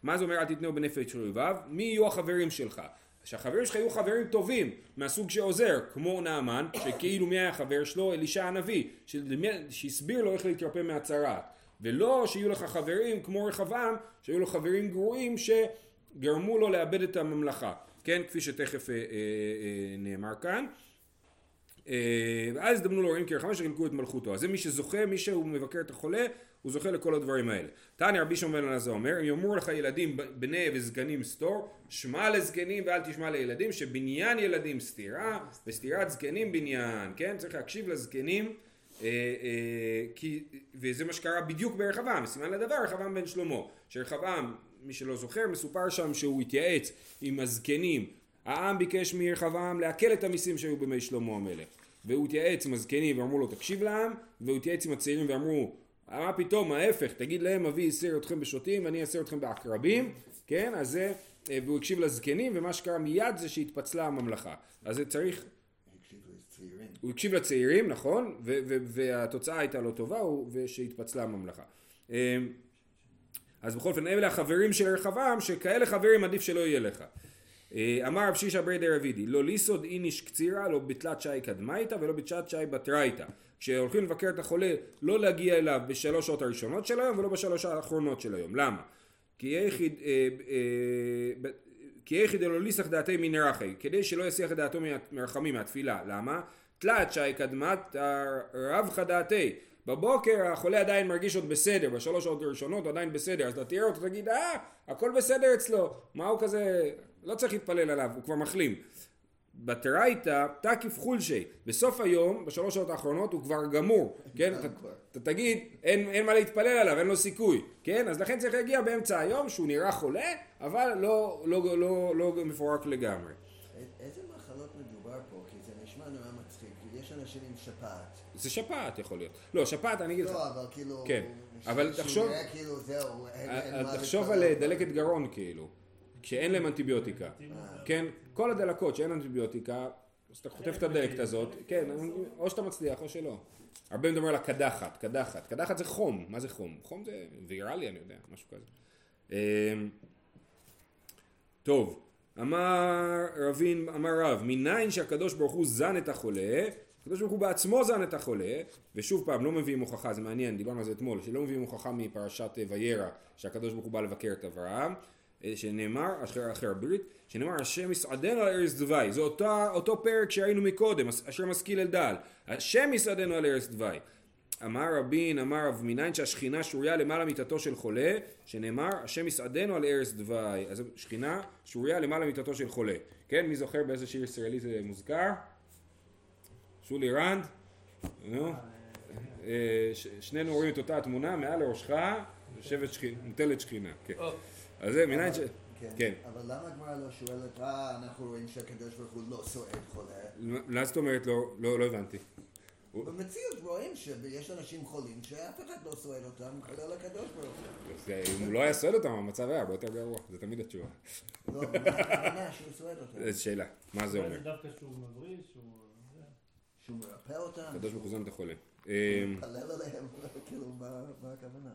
מה 0.03 0.17
זה 0.17 0.23
אומר 0.23 0.37
אל 0.37 0.45
תתנהו 0.45 0.73
בנפש 0.73 1.15
אויביו? 1.15 1.57
מי 1.67 1.83
יהיו 1.83 2.07
החברים 2.07 2.49
שלך? 2.49 2.81
שהחברים 3.23 3.65
שלך 3.65 3.75
יהיו 3.75 3.89
חברים 3.89 4.27
טובים 4.27 4.71
מהסוג 4.97 5.29
שעוזר 5.29 5.79
כמו 5.93 6.21
נעמן 6.21 6.67
שכאילו 6.75 7.25
מי 7.25 7.39
היה 7.39 7.49
החבר 7.49 7.83
שלו? 7.83 8.13
אלישע 8.13 8.45
הנביא 8.45 8.83
שהסביר 9.69 10.23
לו 10.23 10.33
איך 10.33 10.45
להתרפא 10.45 10.81
מהצרעת 10.81 11.43
ולא 11.81 12.27
שיהיו 12.27 12.49
לך 12.49 12.63
חברים 12.63 13.23
כמו 13.23 13.45
רחבעם 13.45 13.95
שהיו 14.21 14.39
לו 14.39 14.45
חברים 14.45 14.87
גרועים 14.87 15.35
שגרמו 15.37 16.57
לו 16.57 16.69
לאבד 16.69 17.01
את 17.01 17.17
הממלכה 17.17 17.73
כן 18.03 18.21
כפי 18.27 18.41
שתכף 18.41 18.89
אה, 18.89 18.95
אה, 18.95 19.01
אה, 19.01 19.95
נאמר 19.97 20.35
כאן 20.41 20.65
ואז 22.55 22.77
הזדמנו 22.77 23.01
לו 23.01 23.09
רעים 23.11 23.25
כרחמה 23.25 23.55
שחילקו 23.55 23.85
את 23.85 23.91
מלכותו. 23.91 24.33
אז 24.33 24.39
זה 24.39 24.47
מי 24.47 24.57
שזוכה, 24.57 25.05
מי 25.05 25.17
שהוא 25.17 25.45
מבקר 25.45 25.79
את 25.81 25.89
החולה, 25.89 26.25
הוא 26.61 26.71
זוכה 26.71 26.91
לכל 26.91 27.15
הדברים 27.15 27.49
האלה. 27.49 27.67
תניא 27.95 28.21
רבי 28.21 28.35
שמעון 28.35 28.67
אלעזר 28.67 28.91
אומר, 28.91 29.19
אם 29.19 29.25
יאמרו 29.25 29.55
לך 29.55 29.67
ילדים 29.67 30.17
בני 30.35 30.67
וזקנים 30.73 31.23
סתור, 31.23 31.69
שמע 31.89 32.29
לזקנים 32.29 32.83
ואל 32.87 33.01
תשמע 33.01 33.29
לילדים, 33.29 33.71
שבניין 33.71 34.39
ילדים 34.39 34.79
סתירה, 34.79 35.39
וסתירת 35.67 36.09
זקנים 36.09 36.51
בניין, 36.51 37.11
כן? 37.15 37.37
צריך 37.37 37.55
להקשיב 37.55 37.89
לזקנים, 37.89 38.53
אה, 39.01 39.07
אה, 39.07 40.37
וזה 40.75 41.05
מה 41.05 41.13
שקרה 41.13 41.41
בדיוק 41.41 41.75
ברחבעם, 41.75 42.25
סימן 42.25 42.49
לדבר 42.49 42.75
רחבעם 42.83 43.13
בן 43.13 43.27
שלמה, 43.27 43.61
שרחבעם, 43.89 44.55
מי 44.83 44.93
שלא 44.93 45.15
זוכר, 45.15 45.47
מסופר 45.47 45.89
שם 45.89 46.13
שהוא 46.13 46.41
התייעץ 46.41 46.91
עם 47.21 47.39
הזקנים, 47.39 48.05
העם 48.45 48.77
ביקש 48.77 49.13
מרחבעם 49.13 49.79
להקל 49.79 50.13
את 50.13 50.23
המיסים 50.23 50.57
שהיו 50.57 50.77
בימי 50.77 51.01
שלמה 51.01 51.35
המלך. 51.35 51.78
והוא 52.05 52.25
התייעץ 52.25 52.65
עם 52.65 52.73
הזקנים 52.73 53.19
ואמרו 53.19 53.39
לו 53.39 53.47
תקשיב 53.47 53.83
לעם, 53.83 54.13
והוא 54.41 54.57
התייעץ 54.57 54.85
עם 54.85 54.91
הצעירים 54.91 55.25
ואמרו 55.29 55.75
מה 56.07 56.33
פתאום 56.33 56.71
ההפך 56.71 57.13
תגיד 57.13 57.41
להם 57.41 57.65
אבי 57.65 57.81
יסר 57.81 58.17
אתכם 58.17 58.39
בשוטים 58.39 58.85
ואני 58.85 59.03
אסר 59.03 59.21
אתכם 59.21 59.39
בעקרבים 59.39 60.13
כן 60.47 60.73
אז 60.75 60.89
זה 60.89 61.13
אה, 61.49 61.59
והוא 61.65 61.77
הקשיב 61.77 61.99
לזקנים 61.99 62.51
ומה 62.55 62.73
שקרה 62.73 62.97
מיד 62.97 63.37
זה 63.37 63.49
שהתפצלה 63.49 64.07
הממלכה. 64.07 64.55
אז 64.85 64.95
זה 64.95 65.05
צריך 65.05 65.45
הוא 67.01 67.11
הקשיב 67.11 67.33
לצעירים. 67.33 67.87
נכון? 67.89 68.35
ו- 68.43 68.59
ו- 68.67 68.77
והתוצאה 68.83 69.59
הייתה 69.59 69.81
לא 69.81 69.91
טובה 69.91 70.19
ושהתפצלה 70.51 71.23
הממלכה. 71.23 71.63
אה, 72.11 72.37
אז 73.61 73.75
בכל 73.75 73.89
אופן 73.89 74.07
אלה 74.07 74.27
החברים 74.27 74.73
של 74.73 74.87
רחבעם 74.87 75.41
שכאלה 75.41 75.85
חברים 75.85 76.23
עדיף 76.23 76.41
שלא 76.41 76.59
יהיה 76.59 76.79
לך 76.79 77.03
אמר 78.07 78.27
רב 78.27 78.35
שישא 78.35 78.61
ברי 78.61 78.77
דרבידי 78.77 79.25
לא 79.25 79.43
ליסוד 79.43 79.83
איניש 79.83 80.21
קצירה 80.21 80.69
לא 80.69 80.79
בתלת 80.79 81.21
שי 81.21 81.41
קדמייתא 81.43 81.95
ולא 82.01 82.13
בתלת 82.13 82.49
שי 82.49 82.65
בתרייתא. 82.69 83.25
כשהולכים 83.59 84.03
לבקר 84.03 84.29
את 84.29 84.39
החולה 84.39 84.73
לא 85.01 85.19
להגיע 85.19 85.55
אליו 85.55 85.81
בשלוש 85.87 86.27
שעות 86.27 86.41
הראשונות 86.41 86.85
של 86.85 86.99
היום 86.99 87.19
ולא 87.19 87.29
בשלוש 87.29 87.65
האחרונות 87.65 88.21
של 88.21 88.35
היום. 88.35 88.55
למה? 88.55 88.81
כי 89.37 89.47
יחיד 89.47 89.95
אה, 90.05 90.27
אה, 90.49 91.51
כי 92.05 92.25
אלו 92.41 92.59
ליסח 92.59 92.87
דעתי 92.87 93.17
מנרחי 93.17 93.73
כדי 93.79 94.03
שלא 94.03 94.23
יסיח 94.23 94.51
את 94.51 94.57
דעתו 94.57 94.79
מרחמים 95.11 95.53
מהתפילה. 95.53 95.99
למה? 96.07 96.41
תלת 96.79 97.13
שי 97.13 97.33
קדמת 97.37 97.95
רב 98.53 98.89
חדעתי 98.89 99.55
בבוקר 99.85 100.47
החולה 100.51 100.79
עדיין 100.79 101.07
מרגיש 101.07 101.35
עוד 101.35 101.49
בסדר, 101.49 101.89
בשלוש 101.89 102.23
שעות 102.23 102.41
הראשונות 102.41 102.87
עדיין 102.87 103.13
בסדר, 103.13 103.47
אז 103.47 103.53
אתה 103.53 103.65
תראה 103.65 103.83
אותו 103.83 104.01
תגיד 104.01 104.29
אה 104.29 104.57
הכל 104.87 105.11
בסדר 105.17 105.53
אצלו, 105.53 105.93
מה 106.13 106.27
הוא 106.27 106.39
כזה 106.39 106.91
לא 107.23 107.35
צריך 107.35 107.53
להתפלל 107.53 107.89
עליו, 107.89 108.09
הוא 108.15 108.23
כבר 108.23 108.35
מחלים. 108.35 108.75
בתרייתא 109.55 110.47
תקיף 110.61 110.99
חולשי, 110.99 111.43
בסוף 111.65 111.99
היום, 111.99 112.45
בשלוש 112.45 112.75
שעות 112.75 112.89
האחרונות 112.89 113.33
הוא 113.33 113.43
כבר 113.43 113.65
גמור, 113.71 114.17
כן? 114.35 114.53
אתה 115.11 115.19
תגיד, 115.19 115.57
אין, 115.83 116.09
אין 116.09 116.25
מה 116.25 116.33
להתפלל 116.33 116.67
עליו, 116.67 116.99
אין 116.99 117.07
לו 117.07 117.17
סיכוי, 117.17 117.61
כן? 117.83 118.07
אז 118.07 118.21
לכן 118.21 118.39
צריך 118.39 118.53
להגיע 118.53 118.81
באמצע 118.81 119.19
היום 119.19 119.49
שהוא 119.49 119.67
נראה 119.67 119.91
חולה, 119.91 120.33
אבל 120.61 120.93
לא, 120.99 121.43
לא, 121.45 121.63
לא, 121.63 121.77
לא, 121.77 122.15
לא 122.15 122.45
מפורק 122.45 122.85
לגמרי. 122.85 123.33
איזה 123.99 124.21
מחלות 124.37 124.75
מדובר 124.75 125.19
פה? 125.29 125.43
כי 125.47 125.55
זה 125.65 125.71
נשמע 125.83 126.09
נורא 126.09 126.25
מצחיק, 126.45 126.69
יש 126.93 127.11
אנשים 127.11 127.41
עם 127.49 127.53
שפעת. 127.57 128.19
זה 128.35 128.49
שפעת 128.49 128.99
יכול 128.99 129.17
להיות. 129.17 129.31
לא, 129.53 129.65
שפעת 129.65 130.01
אני 130.01 130.13
אגיד 130.13 130.25
לך. 130.25 130.31
לא, 130.31 130.49
אבל 130.49 130.65
כאילו... 130.71 131.03
כן, 131.07 131.31
אבל 131.65 131.93
תחשוב... 131.97 132.29
כאילו, 132.51 132.79
זהו, 132.79 133.27
אין, 133.33 133.49
אה, 133.49 133.97
תחשוב 133.97 134.31
על 134.31 134.53
דלקת 134.53 134.87
גרון 134.87 135.27
כאילו. 135.31 135.67
כשאין 136.21 136.51
להם 136.51 136.65
אנטיביוטיקה, 136.65 137.29
כן? 137.85 138.05
כל 138.33 138.51
הדלקות 138.51 138.95
שאין 138.95 139.11
אנטיביוטיקה, 139.11 139.89
אז 140.31 140.37
אתה 140.37 140.49
חוטף 140.49 140.77
את 140.77 140.83
הדלקת 140.83 141.19
הזאת, 141.19 141.55
כן, 141.67 141.89
או 142.37 142.49
שאתה 142.49 142.61
מצליח 142.61 143.01
או 143.01 143.09
שלא. 143.09 143.37
הרבה 143.89 144.11
מדברים 144.11 144.29
על 144.29 144.35
הקדחת, 144.35 144.97
קדחת, 144.97 145.47
קדחת 145.47 145.77
זה 145.77 145.85
חום, 145.85 146.25
מה 146.29 146.39
זה 146.39 146.49
חום? 146.49 146.77
חום 146.83 147.03
זה 147.03 147.25
ויראלי 147.47 147.89
אני 147.89 147.99
יודע, 147.99 148.15
משהו 148.31 148.47
כזה. 148.47 148.65
אמ, 149.31 149.89
טוב, 151.63 151.99
אמר 152.41 153.25
רבין, 153.37 153.89
אמר 153.95 154.09
רב, 154.19 154.41
מניין 154.43 154.91
שהקדוש 154.91 155.33
ברוך 155.33 155.51
הוא 155.51 155.65
זן 155.65 155.97
את 155.97 156.09
החולה, 156.09 156.67
הקדוש 157.01 157.19
ברוך 157.19 157.31
הוא 157.31 157.39
בעצמו 157.39 157.83
זן 157.83 158.03
את 158.03 158.13
החולה, 158.13 158.61
ושוב 158.95 159.25
פעם, 159.25 159.45
לא 159.45 159.51
מביאים 159.51 159.79
הוכחה, 159.79 160.13
זה 160.13 160.21
מעניין, 160.21 160.57
דיברנו 160.57 160.79
על 160.79 160.85
זה 160.85 160.91
אתמול, 160.91 161.21
שלא 161.21 161.41
מביאים 161.41 161.61
הוכחה 161.61 161.91
מפרשת 161.91 162.51
וירא, 162.67 163.09
שהקדוש 163.37 163.73
ברוך 163.73 163.85
הוא 163.85 163.93
בא 163.93 164.01
לבקר 164.01 164.31
את 164.31 164.45
אברהם, 164.45 164.93
שנאמר, 165.55 166.23
אחרי, 166.23 166.51
אחרי 166.51 166.69
הברית, 166.69 167.01
שנאמר 167.27 167.61
השם 167.61 167.91
יסעדנו 167.91 168.41
על 168.41 168.47
ארץ 168.47 168.73
דווי, 168.73 169.11
זה 169.11 169.21
אותה, 169.21 169.71
אותו 169.71 170.03
פרק 170.03 170.31
שראינו 170.31 170.61
מקודם, 170.61 171.07
אשר 171.07 171.45
משכיל 171.45 171.79
אל 171.79 171.87
דל, 171.87 172.15
השם 172.47 172.91
יסעדנו 172.93 173.35
על 173.35 173.45
ארץ 173.45 173.67
דווי. 173.67 173.99
אמר 174.65 174.95
רבין, 174.99 175.39
אמר 175.39 175.67
רב 175.67 175.81
מניין 175.83 176.13
שהשכינה 176.13 176.63
שוריה 176.63 176.97
למעלה 176.97 177.25
מיטתו 177.25 177.59
של 177.59 177.75
חולה, 177.75 178.17
שנאמר 178.45 178.89
השם 179.03 179.27
יסעדנו 179.27 179.75
על 179.75 179.85
ארץ 179.85 180.11
דווי. 180.11 180.65
אז 180.69 180.83
שכינה 180.95 181.41
שוריה 181.65 181.99
למעלה 181.99 182.25
מיטתו 182.25 182.53
של 182.53 182.69
חולה. 182.69 182.95
כן, 183.29 183.45
מי 183.45 183.55
זוכר 183.55 183.83
באיזה 183.83 184.07
שיר 184.07 184.23
ישראלי 184.23 184.59
זה 184.59 184.79
מוזכר? 184.83 185.29
שולי 186.83 187.11
רנד? 187.11 187.45
נו. 188.25 188.53
אה, 189.45 189.91
שנינו 190.21 190.53
רואים 190.53 190.73
את 190.73 190.77
אותה 190.77 190.97
התמונה, 190.97 191.35
מעל 191.35 191.59
לראשך 191.59 191.89
יושבת 192.57 192.93
שכינה, 192.93 193.17
מוטלת 193.23 193.61
שכינה. 193.61 193.89
כן. 194.05 194.13
אז 194.79 194.93
זה 194.93 195.05
מניין 195.05 195.33
ש... 195.33 195.39
כן. 195.79 195.89
כן. 195.97 196.13
אבל 196.25 196.41
למה 196.43 196.67
הגמרא 196.67 196.95
לא 196.95 197.11
שואלת, 197.11 197.59
אה, 197.59 197.97
אנחנו 197.97 198.27
רואים 198.27 198.47
שהקדוש 198.47 198.93
ברוך 198.93 199.11
הוא 199.11 199.23
לא 199.29 199.41
סועד 199.43 199.75
חולה? 199.93 200.13
מה 200.67 200.85
זאת 200.85 200.97
אומרת 200.97 201.27
לא, 201.27 201.53
לא, 201.59 201.79
לא 201.79 201.85
הבנתי. 201.85 202.17
במציאות 202.93 203.59
רואים 203.61 203.95
שיש 203.95 204.51
אנשים 204.51 204.85
חולים 204.85 205.23
שאף 205.23 205.59
אחד 205.59 205.85
לא 205.85 205.95
סועד 205.95 206.23
אותם, 206.23 206.59
כולל 206.61 206.93
הקדוש 206.93 207.29
ברוך 207.35 207.55
הוא. 208.07 208.13
אם 208.37 208.45
הוא 208.45 208.53
לא 208.53 208.59
היה 208.59 208.73
סועד 208.73 208.93
אותם, 208.93 209.11
המצב 209.11 209.49
היה 209.49 209.59
הרבה 209.59 209.73
יותר 209.73 209.89
גרוע, 209.89 210.17
זה 210.29 210.37
תמיד 210.37 210.59
התשובה. 210.59 210.85
לא, 211.53 211.61
מה 211.61 211.67
הכוונה 211.67 212.51
שהוא 212.51 212.73
סועד 212.77 212.97
אותם? 212.97 213.17
איזו 213.23 213.43
שאלה, 213.43 213.65
מה 213.93 214.07
זה 214.07 214.17
אומר? 214.17 214.29
זה 214.29 214.39
דווקא 214.39 214.67
שהוא 214.79 214.97
מבריא, 214.97 215.37
שהוא... 215.51 215.63
שהוא 216.79 216.97
מרפא 216.97 217.33
אותם? 217.33 217.61
הקדוש 217.69 217.91
ברוך 217.91 218.03
הוא 218.03 218.11
זן 218.11 218.21
את 218.21 218.27
החולה. 218.27 218.53
מתפלל 218.85 219.71
עליהם, 219.71 220.07
כאילו, 220.45 220.65
מה 220.79 221.33
הכוונה? 221.33 221.71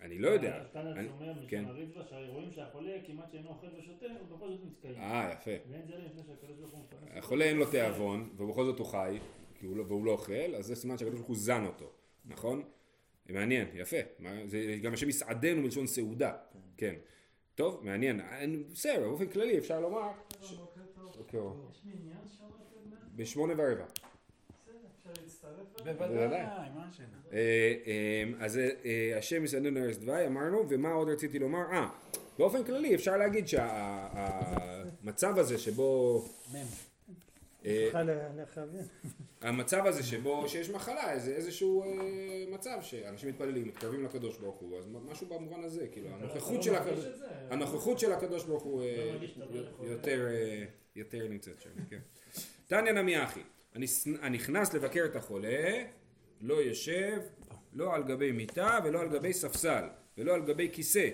אני 0.00 0.18
לא 0.18 0.28
יודע. 0.28 0.64
אומר 0.74 1.32
משנה 1.44 1.70
רידווה 1.72 2.04
שהאירועים 2.04 2.50
שהחולה 2.52 2.92
כמעט 3.06 3.30
שאינו 3.32 3.48
אוכל 3.48 3.66
ושותה, 3.78 4.06
הוא 4.20 4.36
בכל 4.36 4.50
זאת 4.50 4.60
מתקיים. 4.64 4.94
אה, 4.96 5.32
יפה. 5.32 5.50
ואין 5.70 5.82
זה 5.86 5.94
לפני 5.96 6.22
שהקדוש 6.26 6.56
ברוך 6.58 6.70
הוא 6.72 6.80
מפרנס. 6.80 7.10
החולה 7.16 7.44
אין 7.44 7.56
לו 7.56 7.66
תיאבון, 7.70 8.30
ובכל 8.36 8.64
זאת 8.64 8.78
הוא 8.78 8.86
חי, 8.86 9.18
לא- 9.62 9.84
והוא 9.88 10.04
לא 10.06 10.10
אוכל, 10.10 10.54
אז 10.58 10.66
זה 10.66 10.74
סימן 10.76 10.98
שהקדוש 10.98 11.14
ברוך 11.18 11.28
הוא 11.28 11.36
זן 11.36 11.64
אותו, 11.66 11.92
נכון? 12.24 12.62
מעניין, 13.28 13.68
יפה. 13.74 13.96
זה 14.46 14.78
גם 14.82 14.92
השם 14.92 15.08
יסעדנו 15.08 15.62
מלשון 15.62 15.86
סעודה, 15.86 16.36
כן. 16.76 16.94
טוב, 17.54 17.80
מעניין. 17.84 18.20
בסדר, 18.72 19.00
באופן 19.00 19.26
כללי 19.26 19.58
אפשר 19.58 19.80
לומר... 19.80 20.10
טוב. 21.30 21.70
יש 21.70 21.82
מניין 21.84 22.16
שם? 22.38 22.44
בשמונה 23.16 23.52
ורבע. 23.56 23.84
בוודאי, 25.84 26.44
מה 26.74 26.88
השאלה? 26.90 27.08
אה, 27.32 27.74
אה, 27.86 28.24
אז 28.44 28.58
אה, 28.58 29.18
השם 29.18 29.44
יסעדנו 29.44 29.80
ארץ 29.80 29.96
דווי, 29.96 30.26
אמרנו, 30.26 30.64
ומה 30.68 30.92
עוד 30.92 31.08
רציתי 31.08 31.38
לומר? 31.38 31.72
אה, 31.72 31.88
באופן 32.38 32.64
כללי 32.64 32.94
אפשר 32.94 33.16
להגיד 33.16 33.48
שהמצב 33.48 35.38
הזה 35.38 35.58
שבו... 35.58 36.24
המצב 39.40 39.86
הזה 39.86 40.02
שבו 40.02 40.48
שיש 40.48 40.70
מחלה 40.70 41.18
זה 41.18 41.32
איזשהו 41.32 41.84
מצב 42.50 42.78
שאנשים 42.82 43.28
מתפללים, 43.28 43.68
מתקרבים 43.68 44.04
לקדוש 44.04 44.38
ברוך 44.38 44.56
הוא, 44.56 44.78
אז 44.78 44.84
משהו 45.10 45.26
במובן 45.26 45.64
הזה, 45.64 45.86
כאילו 45.92 46.08
הנוכחות 47.50 47.98
של 47.98 48.12
הקדוש 48.12 48.44
ברוך 48.44 48.62
הוא 48.62 48.82
יותר 50.96 51.28
נמצאת 51.28 51.60
שם, 51.60 51.70
כן. 51.90 51.98
תניא 52.66 52.92
נמי 52.92 53.24
אחי 53.24 53.42
הנכנס 54.22 54.74
לבקר 54.74 55.04
את 55.04 55.16
החולה 55.16 55.82
לא 56.40 56.54
יושב 56.54 57.20
לא 57.72 57.94
על 57.94 58.02
גבי 58.02 58.32
מיטה 58.32 58.78
ולא 58.84 59.00
על 59.00 59.08
גבי 59.08 59.32
ספסל 59.32 59.84
ולא 60.18 60.34
על 60.34 60.42
גבי 60.42 60.70
כיסא 60.72 61.08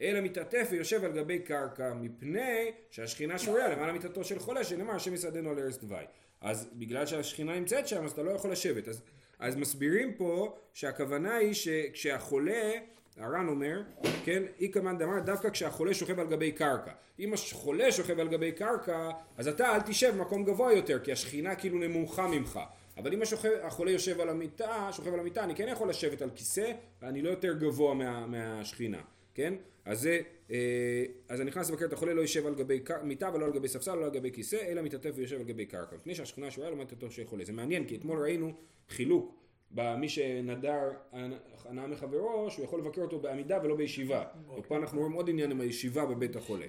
אלא 0.00 0.20
מתעטף 0.20 0.68
ויושב 0.70 1.04
על 1.04 1.12
גבי 1.12 1.38
קרקע 1.38 1.94
מפני 1.94 2.72
שהשכינה 2.90 3.38
שוריה 3.38 3.68
למעלה 3.68 3.92
מיטתו 3.92 4.24
של 4.24 4.38
חולה 4.38 4.64
שנאמר 4.64 4.94
השם 4.94 5.14
יסעדנו 5.14 5.50
על 5.50 5.58
ארץ 5.58 5.76
דווי 5.76 6.04
אז 6.40 6.68
בגלל 6.72 7.06
שהשכינה 7.06 7.58
נמצאת 7.58 7.88
שם 7.88 8.04
אז 8.04 8.12
אתה 8.12 8.22
לא 8.22 8.30
יכול 8.30 8.52
לשבת. 8.52 8.88
אז, 8.88 9.02
אז 9.38 9.56
מסבירים 9.56 10.14
פה 10.14 10.58
שהכוונה 10.74 11.36
היא 11.36 11.54
שכשהחולה 11.54 12.72
הר"ן 13.20 13.48
אומר, 13.48 13.82
כן, 14.24 14.42
אי 14.60 14.72
כמאן 14.72 14.98
דאמר 14.98 15.20
דווקא 15.20 15.50
כשהחולה 15.50 15.94
שוכב 15.94 16.20
על 16.20 16.26
גבי 16.26 16.52
קרקע. 16.52 16.92
אם 17.18 17.32
החולה 17.34 17.92
שוכב 17.92 18.20
על 18.20 18.28
גבי 18.28 18.52
קרקע, 18.52 19.10
אז 19.36 19.48
אתה 19.48 19.74
אל 19.74 19.80
תשב 19.80 20.12
במקום 20.16 20.44
גבוה 20.44 20.72
יותר, 20.72 20.98
כי 20.98 21.12
השכינה 21.12 21.54
כאילו 21.54 21.78
נמוכה 21.78 22.26
ממך. 22.26 22.60
אבל 22.96 23.12
אם 23.12 23.22
השוכב, 23.22 23.50
החולה 23.62 23.90
יושב 23.90 24.20
על 24.20 24.28
המיטה, 24.28 24.88
שוכב 24.92 25.14
על 25.14 25.20
המיטה, 25.20 25.44
אני 25.44 25.54
כן 25.54 25.68
יכול 25.68 25.88
לשבת 25.88 26.22
על 26.22 26.30
כיסא, 26.34 26.72
ואני 27.02 27.22
לא 27.22 27.30
יותר 27.30 27.52
גבוה 27.52 27.94
מה, 27.94 28.26
מהשכינה, 28.26 29.00
כן? 29.34 29.54
אז 29.84 30.00
זה, 30.00 30.20
אה, 30.50 31.04
אז 31.28 31.40
הנכנס 31.40 31.70
לבקר 31.70 31.84
את 31.84 31.92
החולה 31.92 32.14
לא 32.14 32.20
יושב 32.20 32.46
על 32.46 32.54
גבי 32.54 32.80
מיטה 33.02 33.30
ולא 33.34 33.44
על 33.44 33.52
גבי 33.52 33.68
ספסל, 33.68 33.94
לא 33.94 34.04
על 34.04 34.10
גבי 34.10 34.32
כיסא, 34.32 34.56
אלא 34.68 34.82
מתעטף 34.82 35.10
ויושב 35.14 35.36
על 35.36 35.44
גבי 35.44 35.66
קרקע. 35.66 35.96
מפני 35.96 36.14
שהשכינה 36.14 36.50
שרויה 36.50 36.70
לעומת 36.70 36.92
אותו 36.92 37.10
של 37.10 37.26
חולה. 37.26 37.44
זה 37.44 37.52
מעניין, 37.52 37.84
כי 37.84 37.96
אתמול 37.96 38.22
ראינו 38.22 38.52
חילוק 38.88 39.39
במי 39.70 40.08
שנדר 40.08 40.90
הנאה 41.64 41.86
מחברו, 41.86 42.50
שהוא 42.50 42.64
יכול 42.64 42.80
לבקר 42.80 43.02
אותו 43.02 43.18
בעמידה 43.18 43.58
ולא 43.62 43.76
בישיבה. 43.76 44.24
אוקיי. 44.48 44.60
ופה 44.60 44.76
אנחנו 44.76 44.98
רואים 44.98 45.12
עוד 45.12 45.30
עניין 45.30 45.50
עם 45.50 45.60
הישיבה 45.60 46.06
בבית 46.06 46.36
החולה. 46.36 46.66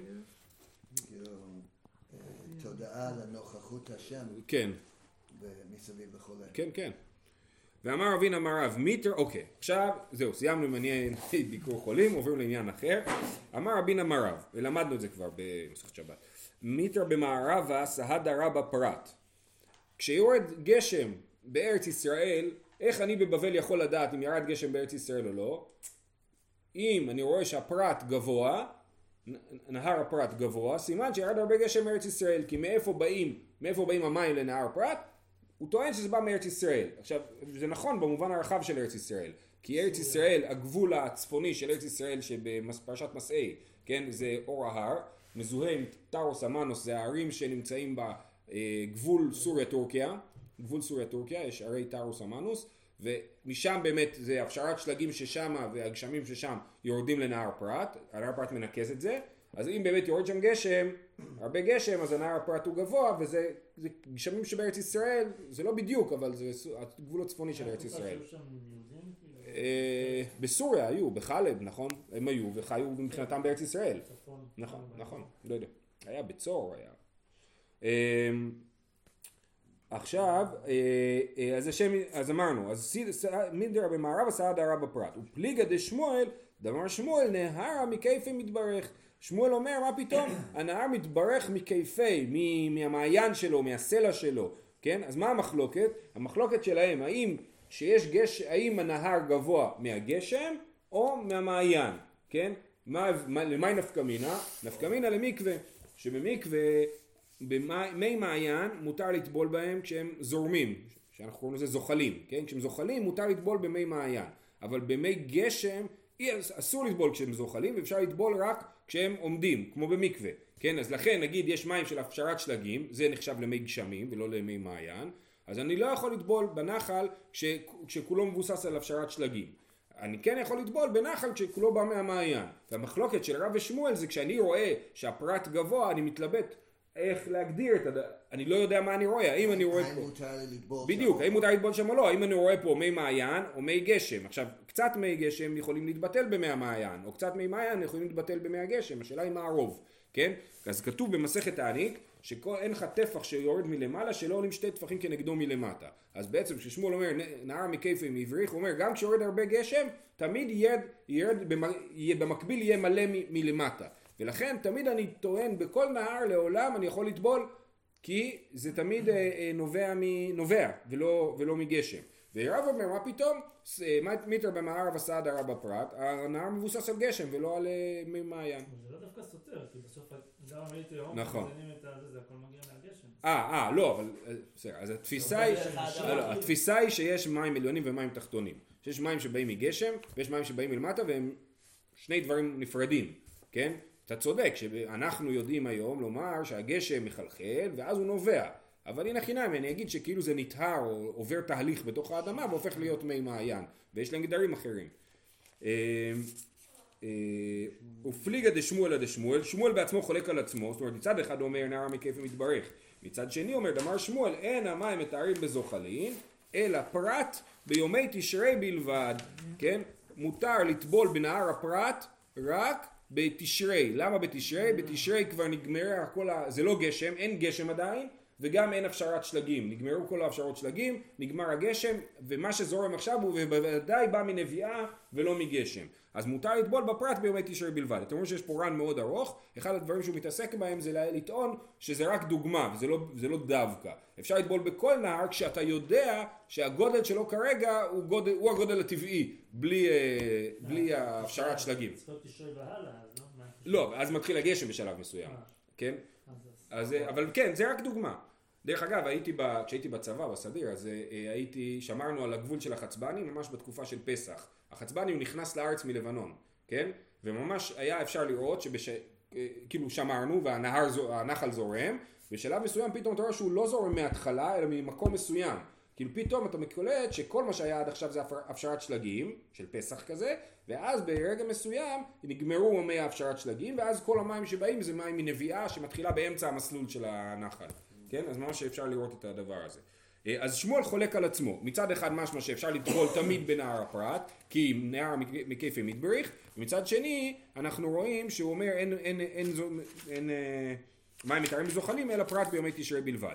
תודעה 2.62 3.10
לנוכחות 3.10 3.90
השם. 3.90 4.26
כן. 4.48 4.70
מסביב 5.74 6.14
לחולה. 6.16 6.46
כן, 6.54 6.68
כן. 6.74 6.90
ואמר 7.84 8.14
אבינה 8.14 8.36
אמר 8.36 8.64
רב 8.64 8.76
מיטר, 8.78 9.12
אוקיי, 9.12 9.44
עכשיו 9.58 9.90
זהו, 10.12 10.34
סיימנו 10.34 10.64
עם 10.64 10.74
עניין 10.74 11.14
ביקור 11.50 11.80
חולים, 11.80 12.14
עוברים 12.14 12.38
לעניין 12.38 12.68
אחר. 12.68 13.00
אמר 13.56 13.78
רבין 13.78 13.98
אמר 13.98 14.24
רב, 14.24 14.44
ולמדנו 14.54 14.94
את 14.94 15.00
זה 15.00 15.08
כבר 15.08 15.30
במסכת 15.36 15.94
שבת. 15.94 16.16
מיטר 16.62 17.04
במערבה 17.04 17.86
סהדה 17.86 18.46
רבה 18.46 18.62
פרט. 18.62 19.12
כשיורד 19.98 20.42
גשם 20.62 21.12
בארץ 21.44 21.86
ישראל, 21.86 22.50
איך 22.82 23.00
אני 23.00 23.16
בבבל 23.16 23.54
יכול 23.54 23.82
לדעת 23.82 24.14
אם 24.14 24.22
ירד 24.22 24.46
גשם 24.46 24.72
בארץ 24.72 24.92
ישראל 24.92 25.28
או 25.28 25.32
לא? 25.32 25.66
אם 26.76 27.10
אני 27.10 27.22
רואה 27.22 27.44
שהפרט 27.44 28.02
גבוה, 28.08 28.66
נהר 29.68 30.00
הפרט 30.00 30.34
גבוה, 30.34 30.78
סימן 30.78 31.14
שירד 31.14 31.38
הרבה 31.38 31.56
גשם 31.56 31.84
מארץ 31.84 32.04
ישראל, 32.04 32.44
כי 32.48 32.56
מאיפה 32.56 32.92
באים, 32.92 33.38
מאיפה 33.60 33.86
באים 33.86 34.04
המים 34.04 34.36
לנהר 34.36 34.68
פרט? 34.74 34.98
הוא 35.58 35.68
טוען 35.70 35.92
שזה 35.92 36.08
בא 36.08 36.20
מארץ 36.20 36.46
ישראל. 36.46 36.88
עכשיו, 36.98 37.20
זה 37.52 37.66
נכון 37.66 38.00
במובן 38.00 38.30
הרחב 38.32 38.62
של 38.62 38.78
ארץ 38.78 38.94
ישראל, 38.94 39.32
כי 39.62 39.80
ארץ 39.80 39.98
ישראל, 39.98 40.44
הגבול 40.44 40.94
הצפוני 40.94 41.54
של 41.54 41.70
ארץ 41.70 41.84
ישראל 41.84 42.20
שבפרשת 42.20 43.08
מסעי, 43.14 43.56
כן, 43.86 44.04
זה 44.10 44.36
אור 44.48 44.66
ההר, 44.66 44.96
מזוהה 45.36 45.72
עם 45.72 45.84
טארוס 46.10 46.44
אמנוס, 46.44 46.84
זה 46.84 46.98
הערים 46.98 47.30
שנמצאים 47.30 47.96
בגבול 47.96 49.34
סוריה-טורקיה, 49.34 50.16
גבול 50.60 50.80
סוריה-טורקיה, 50.80 51.46
יש 51.46 51.62
ערי 51.62 51.84
טארוס 51.84 52.22
אמנוס, 52.22 52.66
ומשם 53.00 53.80
באמת 53.82 54.08
זה 54.20 54.42
הפשרת 54.42 54.78
שלגים 54.78 55.12
ששם 55.12 55.56
והגשמים 55.72 56.26
ששם 56.26 56.58
יורדים 56.84 57.20
לנהר 57.20 57.50
פרת, 57.58 57.96
הנהר 58.12 58.32
פרת 58.36 58.52
מנקז 58.52 58.90
את 58.90 59.00
זה, 59.00 59.20
אז 59.56 59.68
אם 59.68 59.82
באמת 59.82 60.08
יורד 60.08 60.26
שם 60.26 60.40
גשם, 60.40 60.88
הרבה 61.40 61.60
גשם, 61.60 62.00
אז 62.00 62.12
הנהר 62.12 62.36
הפרת 62.36 62.66
הוא 62.66 62.76
גבוה, 62.76 63.16
וזה 63.20 63.50
זה 63.76 63.88
גשמים 64.14 64.44
שבארץ 64.44 64.76
ישראל, 64.76 65.28
זה 65.50 65.62
לא 65.62 65.74
בדיוק, 65.74 66.12
אבל 66.12 66.34
זה 66.34 66.50
הגבול 66.78 67.22
הצפוני 67.22 67.54
של 67.54 67.68
ארץ 67.68 67.84
ישראל. 67.84 68.18
אה, 69.46 70.22
בסוריה 70.40 70.88
היו, 70.88 71.10
בחלב, 71.10 71.62
נכון? 71.62 71.88
הם 72.12 72.28
היו 72.28 72.50
וחיו 72.54 72.90
מבחינתם 72.90 73.42
בארץ 73.42 73.60
ישראל. 73.60 74.00
נכון, 74.58 74.88
נכון, 74.96 75.24
לא 75.44 75.54
יודע. 75.54 75.66
היה 76.06 76.22
בצור, 76.22 76.74
היה. 76.74 76.90
עכשיו, 79.92 80.46
אה, 80.68 81.20
אה, 81.38 81.56
אז, 81.56 81.68
השם, 81.68 81.92
אז 82.12 82.30
אמרנו, 82.30 82.70
אז 82.70 82.96
מידר 83.52 83.88
במערב 83.88 84.28
עשה 84.28 84.52
דהרה 84.52 84.76
בפרט, 84.76 85.16
ופליגה 85.16 85.64
דשמואל, 85.64 86.24
דמר 86.60 86.88
שמואל 86.88 87.30
נהרה 87.30 87.86
מכיפי 87.86 88.32
מתברך. 88.32 88.92
שמואל 89.20 89.54
אומר, 89.54 89.80
מה 89.80 89.96
פתאום? 89.96 90.28
הנהר 90.54 90.88
מתברך 90.88 91.50
מכיפי, 91.50 92.26
מהמעיין 92.70 93.34
שלו, 93.34 93.62
מהסלע 93.62 94.12
שלו, 94.12 94.50
כן? 94.82 95.00
אז 95.04 95.16
מה 95.16 95.30
המחלוקת? 95.30 95.90
המחלוקת 96.14 96.64
שלהם, 96.64 97.02
האם 97.02 97.36
שיש 97.68 98.06
גש... 98.06 98.42
האם 98.42 98.78
הנהר 98.78 99.18
גבוה 99.28 99.70
מהגשם 99.78 100.54
או 100.92 101.16
מהמעיין, 101.16 101.94
כן? 102.30 102.52
מה, 102.86 103.10
מה, 103.26 103.44
למי 103.44 103.74
נפקא 103.74 104.00
מינה? 104.00 104.38
נפקא 104.62 104.86
מינה 104.86 105.10
למקווה, 105.10 105.52
שבמקווה 105.96 106.58
במי 107.48 108.16
מעיין 108.16 108.70
מותר 108.80 109.10
לטבול 109.10 109.48
בהם 109.48 109.80
כשהם 109.80 110.10
זורמים, 110.20 110.74
שאנחנו 111.12 111.38
קוראים 111.38 111.54
לזה 111.54 111.66
זוחלים, 111.66 112.18
כן? 112.28 112.46
כשהם 112.46 112.60
זוחלים 112.60 113.02
מותר 113.02 113.26
לטבול 113.26 113.58
במי 113.58 113.84
מעיין, 113.84 114.26
אבל 114.62 114.80
במי 114.80 115.14
גשם 115.14 115.86
אסור 116.58 116.84
לטבול 116.84 117.12
כשהם 117.12 117.32
זוחלים 117.32 117.74
ואפשר 117.76 118.00
לטבול 118.00 118.42
רק 118.42 118.64
כשהם 118.86 119.16
עומדים, 119.20 119.70
כמו 119.74 119.88
במקווה, 119.88 120.30
כן? 120.60 120.78
אז 120.78 120.92
לכן 120.92 121.20
נגיד 121.20 121.48
יש 121.48 121.66
מים 121.66 121.86
של 121.86 121.98
הפשרת 121.98 122.40
שלגים, 122.40 122.86
זה 122.90 123.08
נחשב 123.08 123.40
למי 123.40 123.58
גשמים 123.58 124.08
ולא 124.10 124.28
למי 124.30 124.58
מעיין, 124.58 125.10
אז 125.46 125.58
אני 125.58 125.76
לא 125.76 125.86
יכול 125.86 126.12
לטבול 126.12 126.46
בנחל 126.54 127.08
כש, 127.32 127.44
כשכולו 127.86 128.26
מבוסס 128.26 128.66
על 128.66 128.76
הפשרת 128.76 129.10
שלגים. 129.10 129.52
אני 130.00 130.18
כן 130.18 130.38
יכול 130.42 130.60
לטבול 130.60 130.88
בנחל 130.88 131.32
כשכולו 131.34 131.74
בא 131.74 131.84
מהמעיין. 131.84 132.46
והמחלוקת 132.70 133.24
של 133.24 133.42
רב 133.42 133.52
ושמואל 133.54 133.94
זה 133.94 134.06
כשאני 134.06 134.38
רואה 134.38 134.74
שהפרט 134.94 135.48
גבוה, 135.48 135.90
אני 135.90 136.00
מתלבט 136.00 136.54
איך 136.96 137.28
להגדיר 137.28 137.76
את 137.76 137.86
הד... 137.86 137.96
אני 138.32 138.44
לא 138.44 138.56
יודע 138.56 138.80
מה 138.80 138.94
אני 138.94 139.06
רואה, 139.06 139.32
האם 139.32 139.52
אני 139.52 139.64
רואה 139.64 139.84
האם 139.84 139.94
פה... 139.94 140.00
מותר 140.00 140.36
לי 140.36 140.56
לטבול 140.56 140.84
בדיוק, 140.88 141.16
שם? 141.16 141.22
האם 141.22 141.32
מותר 141.32 141.50
לטבול 141.50 141.72
שם 141.72 141.90
או 141.90 141.94
לא, 141.94 142.08
האם 142.08 142.22
אני 142.22 142.34
רואה 142.34 142.56
פה 142.56 142.74
מי 142.78 142.90
מעיין 142.90 143.42
או 143.54 143.62
מי 143.62 143.80
גשם. 143.80 144.26
עכשיו, 144.26 144.46
קצת 144.66 144.92
מי 144.96 145.16
גשם 145.16 145.56
יכולים 145.56 145.86
להתבטל 145.86 146.24
במי 146.30 146.46
המעיין, 146.48 147.00
או 147.04 147.12
קצת 147.12 147.34
מי 147.36 147.46
מעיין 147.46 147.82
יכולים 147.82 148.06
להתבטל 148.06 148.38
במי 148.38 148.58
הגשם, 148.58 149.00
השאלה 149.00 149.22
היא 149.22 149.30
מה 149.32 149.44
הרוב, 149.46 149.80
כן? 150.12 150.32
אז 150.66 150.80
כתוב 150.80 151.12
במסכת 151.12 151.56
תעניק, 151.56 151.98
שאין 152.22 152.70
לך 152.70 152.86
טפח 152.94 153.24
שיורד 153.24 153.66
מלמעלה, 153.66 154.12
שלא 154.12 154.34
עולים 154.34 154.52
שתי 154.52 154.70
טפחים 154.70 154.98
כנגדו 154.98 155.34
מלמטה. 155.34 155.86
אז 156.14 156.26
בעצם 156.26 156.58
כששמואל 156.58 156.94
אומר, 156.94 157.12
"נ- 157.12 157.48
נהר 157.48 157.66
מכיפה 157.66 158.06
מבריך, 158.10 158.50
הוא 158.50 158.58
אומר, 158.58 158.72
גם 158.78 158.94
כשיורד 158.94 159.22
הרבה 159.22 159.44
גשם, 159.44 159.86
תמיד 160.16 160.50
ירד, 160.50 160.80
ירד 161.08 161.48
במקביל 162.18 162.62
יהיה 162.62 162.76
מלא 162.76 163.02
מ- 163.06 163.22
מלמטה. 163.30 163.86
ולכן 164.20 164.56
תמיד 164.62 164.88
אני 164.88 165.06
טוען, 165.20 165.58
בכל 165.58 165.88
נהר 165.88 166.24
לעולם 166.24 166.76
אני 166.76 166.86
יכול 166.86 167.06
לטבול 167.06 167.48
כי 168.02 168.38
זה 168.52 168.76
תמיד 168.76 169.08
אה, 169.08 169.14
אה, 169.14 169.50
נובע, 169.54 169.92
מנובע 169.96 170.70
ולא, 170.90 171.36
ולא 171.38 171.56
מגשם. 171.56 171.98
ורב 172.34 172.64
אומר 172.68 172.88
מה 172.88 173.00
פתאום, 173.04 173.40
ס- 173.64 173.82
אה, 173.82 173.98
מית- 174.02 174.26
מיתר 174.26 174.50
במערב 174.50 174.94
הסעד 174.96 175.28
הרע 175.28 175.42
בפרט, 175.42 175.88
הנהר 175.96 176.50
מבוסס 176.50 176.88
על 176.88 176.96
גשם 176.98 177.28
ולא 177.30 177.56
על 177.56 177.66
אה, 177.66 178.02
מעיין. 178.24 178.60
זה 178.82 178.92
לא 178.94 178.98
דווקא 178.98 179.22
סותר, 179.22 179.66
כי 179.72 179.78
בסוף 179.78 180.12
גם 180.50 180.62
מי 180.72 180.84
תהום, 180.84 181.18
נכון. 181.18 181.50
מזינים 181.52 181.70
את 181.80 181.84
הזה, 181.84 182.12
זה 182.12 182.18
הכל 182.18 182.34
מגיע 182.34 182.60
מהגשם. 182.72 183.06
אה, 183.24 183.30
אה, 183.66 183.70
לא, 183.72 183.94
אבל 184.00 184.10
בסדר, 184.56 184.76
אז 184.76 184.90
התפיסה 184.90 185.38
היא. 185.40 185.56
לא, 186.00 186.14
לא, 186.16 186.32
התפיסה 186.32 186.76
היא 186.76 186.88
שיש 186.90 187.26
מים 187.26 187.56
עליונים 187.56 187.82
ומים 187.86 188.10
תחתונים. 188.10 188.54
שיש 188.82 189.00
מים 189.00 189.20
שבאים 189.20 189.48
מגשם 189.48 189.92
ויש 190.16 190.30
מים 190.30 190.44
שבאים 190.44 190.70
מלמטה 190.70 191.02
והם 191.08 191.34
שני 191.94 192.20
דברים 192.20 192.60
נפרדים, 192.60 193.12
כן? 193.52 193.72
אתה 194.06 194.16
צודק 194.16 194.52
שאנחנו 194.56 195.32
יודעים 195.32 195.66
היום 195.66 196.00
לומר 196.00 196.44
שהגשם 196.44 197.04
מחלחל 197.04 197.70
ואז 197.76 197.98
הוא 197.98 198.06
נובע. 198.06 198.48
אבל 198.86 199.06
הנה 199.06 199.20
חינם, 199.20 199.54
אני 199.54 199.70
אגיד 199.70 199.90
שכאילו 199.90 200.22
זה 200.22 200.34
נטהר 200.34 200.84
או 200.84 201.12
עובר 201.14 201.40
תהליך 201.40 201.84
בתוך 201.84 202.10
האדמה 202.10 202.46
והופך 202.50 202.78
להיות 202.78 203.04
מי 203.04 203.20
מעיין. 203.20 203.64
ויש 203.94 204.12
להם 204.12 204.22
גדרים 204.22 204.52
אחרים. 204.52 204.88
אה, 205.64 206.12
אה, 207.02 207.08
ופליגה 208.04 208.50
דשמואל 208.50 208.96
דשמואל, 208.96 209.42
שמואל 209.42 209.72
בעצמו 209.72 210.02
חולק 210.02 210.28
על 210.28 210.38
עצמו, 210.38 210.72
זאת 210.72 210.80
אומרת 210.80 210.94
מצד 210.94 211.18
אחד 211.18 211.40
אומר 211.40 211.66
נער 211.66 211.88
מכיף 211.88 212.16
ומתברך, 212.18 212.72
מצד 213.02 213.32
שני 213.32 213.54
אומר 213.54 213.70
דמר 213.70 213.96
שמואל 213.96 214.32
אין 214.34 214.66
המים 214.66 214.98
מתארים 214.98 215.34
בזוחלין, 215.40 216.14
אלא 216.54 216.78
פרט 216.92 217.36
ביומי 217.66 218.08
תשרי 218.12 218.56
בלבד, 218.56 219.14
כן? 219.58 219.82
מותר 220.16 220.64
לטבול 220.64 221.08
בנהר 221.12 221.50
הפרת 221.50 222.04
רק 222.36 222.86
בתשרי, 223.14 223.92
למה 223.94 224.18
בתשרי? 224.18 224.72
בתשרי 224.72 225.26
כבר 225.30 225.48
נגמרה 225.48 226.06
כל 226.06 226.30
ה... 226.30 226.50
זה 226.50 226.62
לא 226.62 226.78
גשם, 226.80 227.12
אין 227.16 227.38
גשם 227.38 227.70
עדיין, 227.70 228.08
וגם 228.40 228.72
אין 228.72 228.84
הפשרת 228.84 229.24
שלגים, 229.24 229.70
נגמרו 229.70 230.06
כל 230.06 230.22
ההפשרות 230.22 230.56
שלגים, 230.56 231.02
נגמר 231.18 231.50
הגשם, 231.50 231.96
ומה 232.20 232.52
שזורם 232.52 232.94
עכשיו 232.94 233.18
הוא 233.22 233.40
בוודאי 233.48 234.08
בא 234.08 234.22
מנביאה 234.22 234.84
ולא 235.12 235.38
מגשם. 235.38 235.86
אז 236.14 236.26
מותר 236.26 236.54
לטבול 236.54 236.84
בפרט 236.84 237.18
ביומי 237.18 237.40
תשרי 237.46 237.70
בלבד. 237.70 238.00
אתם 238.02 238.14
רואים 238.14 238.26
שיש 238.26 238.42
פה 238.42 238.64
רן 238.64 238.76
מאוד 238.76 238.98
ארוך, 238.98 239.38
אחד 239.58 239.74
הדברים 239.74 240.02
שהוא 240.02 240.16
מתעסק 240.16 240.54
בהם 240.54 240.80
זה 240.80 240.92
לטעון 241.14 241.56
שזה 241.78 242.14
רק 242.14 242.24
דוגמה, 242.24 242.72
וזה 242.74 242.86
לא, 242.86 242.98
זה 243.14 243.28
לא 243.28 243.38
דווקא. 243.46 243.90
אפשר 244.20 244.34
לטבול 244.34 244.60
בכל 244.60 244.96
נהר 244.96 245.28
כשאתה 245.28 245.62
יודע 245.62 246.24
שהגודל 246.48 247.04
שלו 247.04 247.28
כרגע 247.28 247.82
הוא, 247.82 248.04
גודל, 248.04 248.32
הוא 248.32 248.50
הגודל 248.50 248.80
הטבעי, 248.80 249.36
בלי, 249.52 249.88
אה, 249.88 250.48
בלי 250.60 250.94
הפשרת 250.94 251.58
שלגים. 251.58 251.92
לא? 253.64 253.96
אז 253.96 254.10
מתחיל 254.10 254.36
הגשם 254.36 254.68
בשלב 254.68 254.98
מסוים, 255.00 255.30
אה, 255.30 255.36
כן? 255.76 255.94
אז- 256.70 256.92
אה, 256.92 257.08
אבל 257.08 257.30
כן, 257.34 257.54
זה 257.54 257.70
רק 257.70 257.80
דוגמה. 257.80 258.18
דרך 258.64 258.82
אגב, 258.82 259.06
הייתי 259.06 259.32
ב, 259.36 259.62
כשהייתי 259.66 259.88
בצבא, 259.88 260.28
בסדיר, 260.28 260.68
אז 260.70 260.86
אה, 260.86 260.92
הייתי, 261.32 261.80
שמרנו 261.80 262.24
על 262.24 262.32
הגבול 262.34 262.60
של 262.60 262.72
החצבני 262.72 263.22
ממש 263.22 263.48
בתקופה 263.52 263.84
של 263.84 263.98
פסח. 264.04 264.48
החצבני 264.72 265.12
הוא 265.12 265.20
נכנס 265.20 265.56
לארץ 265.56 265.84
מלבנון, 265.84 266.32
כן? 266.68 266.90
וממש 267.24 267.72
היה 267.76 268.02
אפשר 268.02 268.24
לראות 268.24 268.62
שבש... 268.62 268.88
כאילו 269.68 269.90
שמרנו 269.90 270.44
והנהר, 270.44 270.88
זו- 270.88 271.14
הנחל 271.14 271.52
זורם, 271.52 271.98
בשלב 272.30 272.62
מסוים 272.62 272.92
פתאום 272.92 273.14
אתה 273.14 273.22
רואה 273.22 273.32
שהוא 273.34 273.52
לא 273.52 273.66
זורם 273.66 273.94
מההתחלה, 273.94 274.56
אלא 274.58 274.66
ממקום 274.70 275.12
מסוים. 275.12 275.56
כאילו 276.02 276.14
פתאום 276.26 276.46
אתה 276.46 276.58
קולט 276.74 277.12
שכל 277.12 277.44
מה 277.44 277.52
שהיה 277.52 277.80
עד 277.80 277.88
עכשיו 277.88 278.12
זה 278.12 278.20
הפשרת 278.48 278.82
שלגים, 278.82 279.34
של 279.52 279.66
פסח 279.70 280.04
כזה, 280.06 280.34
ואז 280.68 281.00
ברגע 281.02 281.44
מסוים 281.44 282.02
נגמרו 282.24 282.82
מי 282.82 282.98
ההפשרת 282.98 283.38
שלגים, 283.38 283.78
ואז 283.78 284.02
כל 284.04 284.18
המים 284.18 284.46
שבאים 284.46 284.82
זה 284.82 284.92
מים 284.92 285.16
מנביאה 285.16 285.68
שמתחילה 285.68 286.12
באמצע 286.12 286.48
המסלול 286.48 286.88
של 286.88 287.04
הנחל. 287.04 287.66
כן? 288.08 288.22
אז 288.28 288.38
ממש 288.38 288.62
אפשר 288.62 288.84
לראות 288.86 289.16
את 289.18 289.24
הדבר 289.24 289.58
הזה. 289.66 289.80
אה, 290.26 290.36
אז 290.40 290.54
שמואל 290.54 290.82
חולק 290.82 291.16
על 291.16 291.24
עצמו, 291.24 291.58
מצד 291.62 291.90
אחד 291.90 292.12
משמע 292.12 292.40
שאפשר 292.40 292.70
לטבול 292.70 293.08
תמיד 293.14 293.46
בנהר 293.46 293.82
הפרת, 293.82 294.20
כי 294.50 294.80
נהר 294.82 295.16
מק- 295.16 295.48
מכיפה 295.48 295.82
מתבריך, 295.82 296.32
ומצד 296.56 296.86
שני 296.86 297.36
אנחנו 297.56 297.90
רואים 297.90 298.30
שהוא 298.30 298.50
אומר 298.50 298.68
אין, 298.68 298.92
אין, 298.92 299.20
אין, 299.20 299.46
אין, 299.46 299.80
אין 300.10 300.30
אה, 300.30 300.74
מים 301.24 301.42
מתארים 301.42 301.66
וזוחלים 301.66 302.10
אלא 302.10 302.24
פרט 302.24 302.48
ביומי 302.48 302.70
תשרי 302.76 303.00
בלבד. 303.00 303.34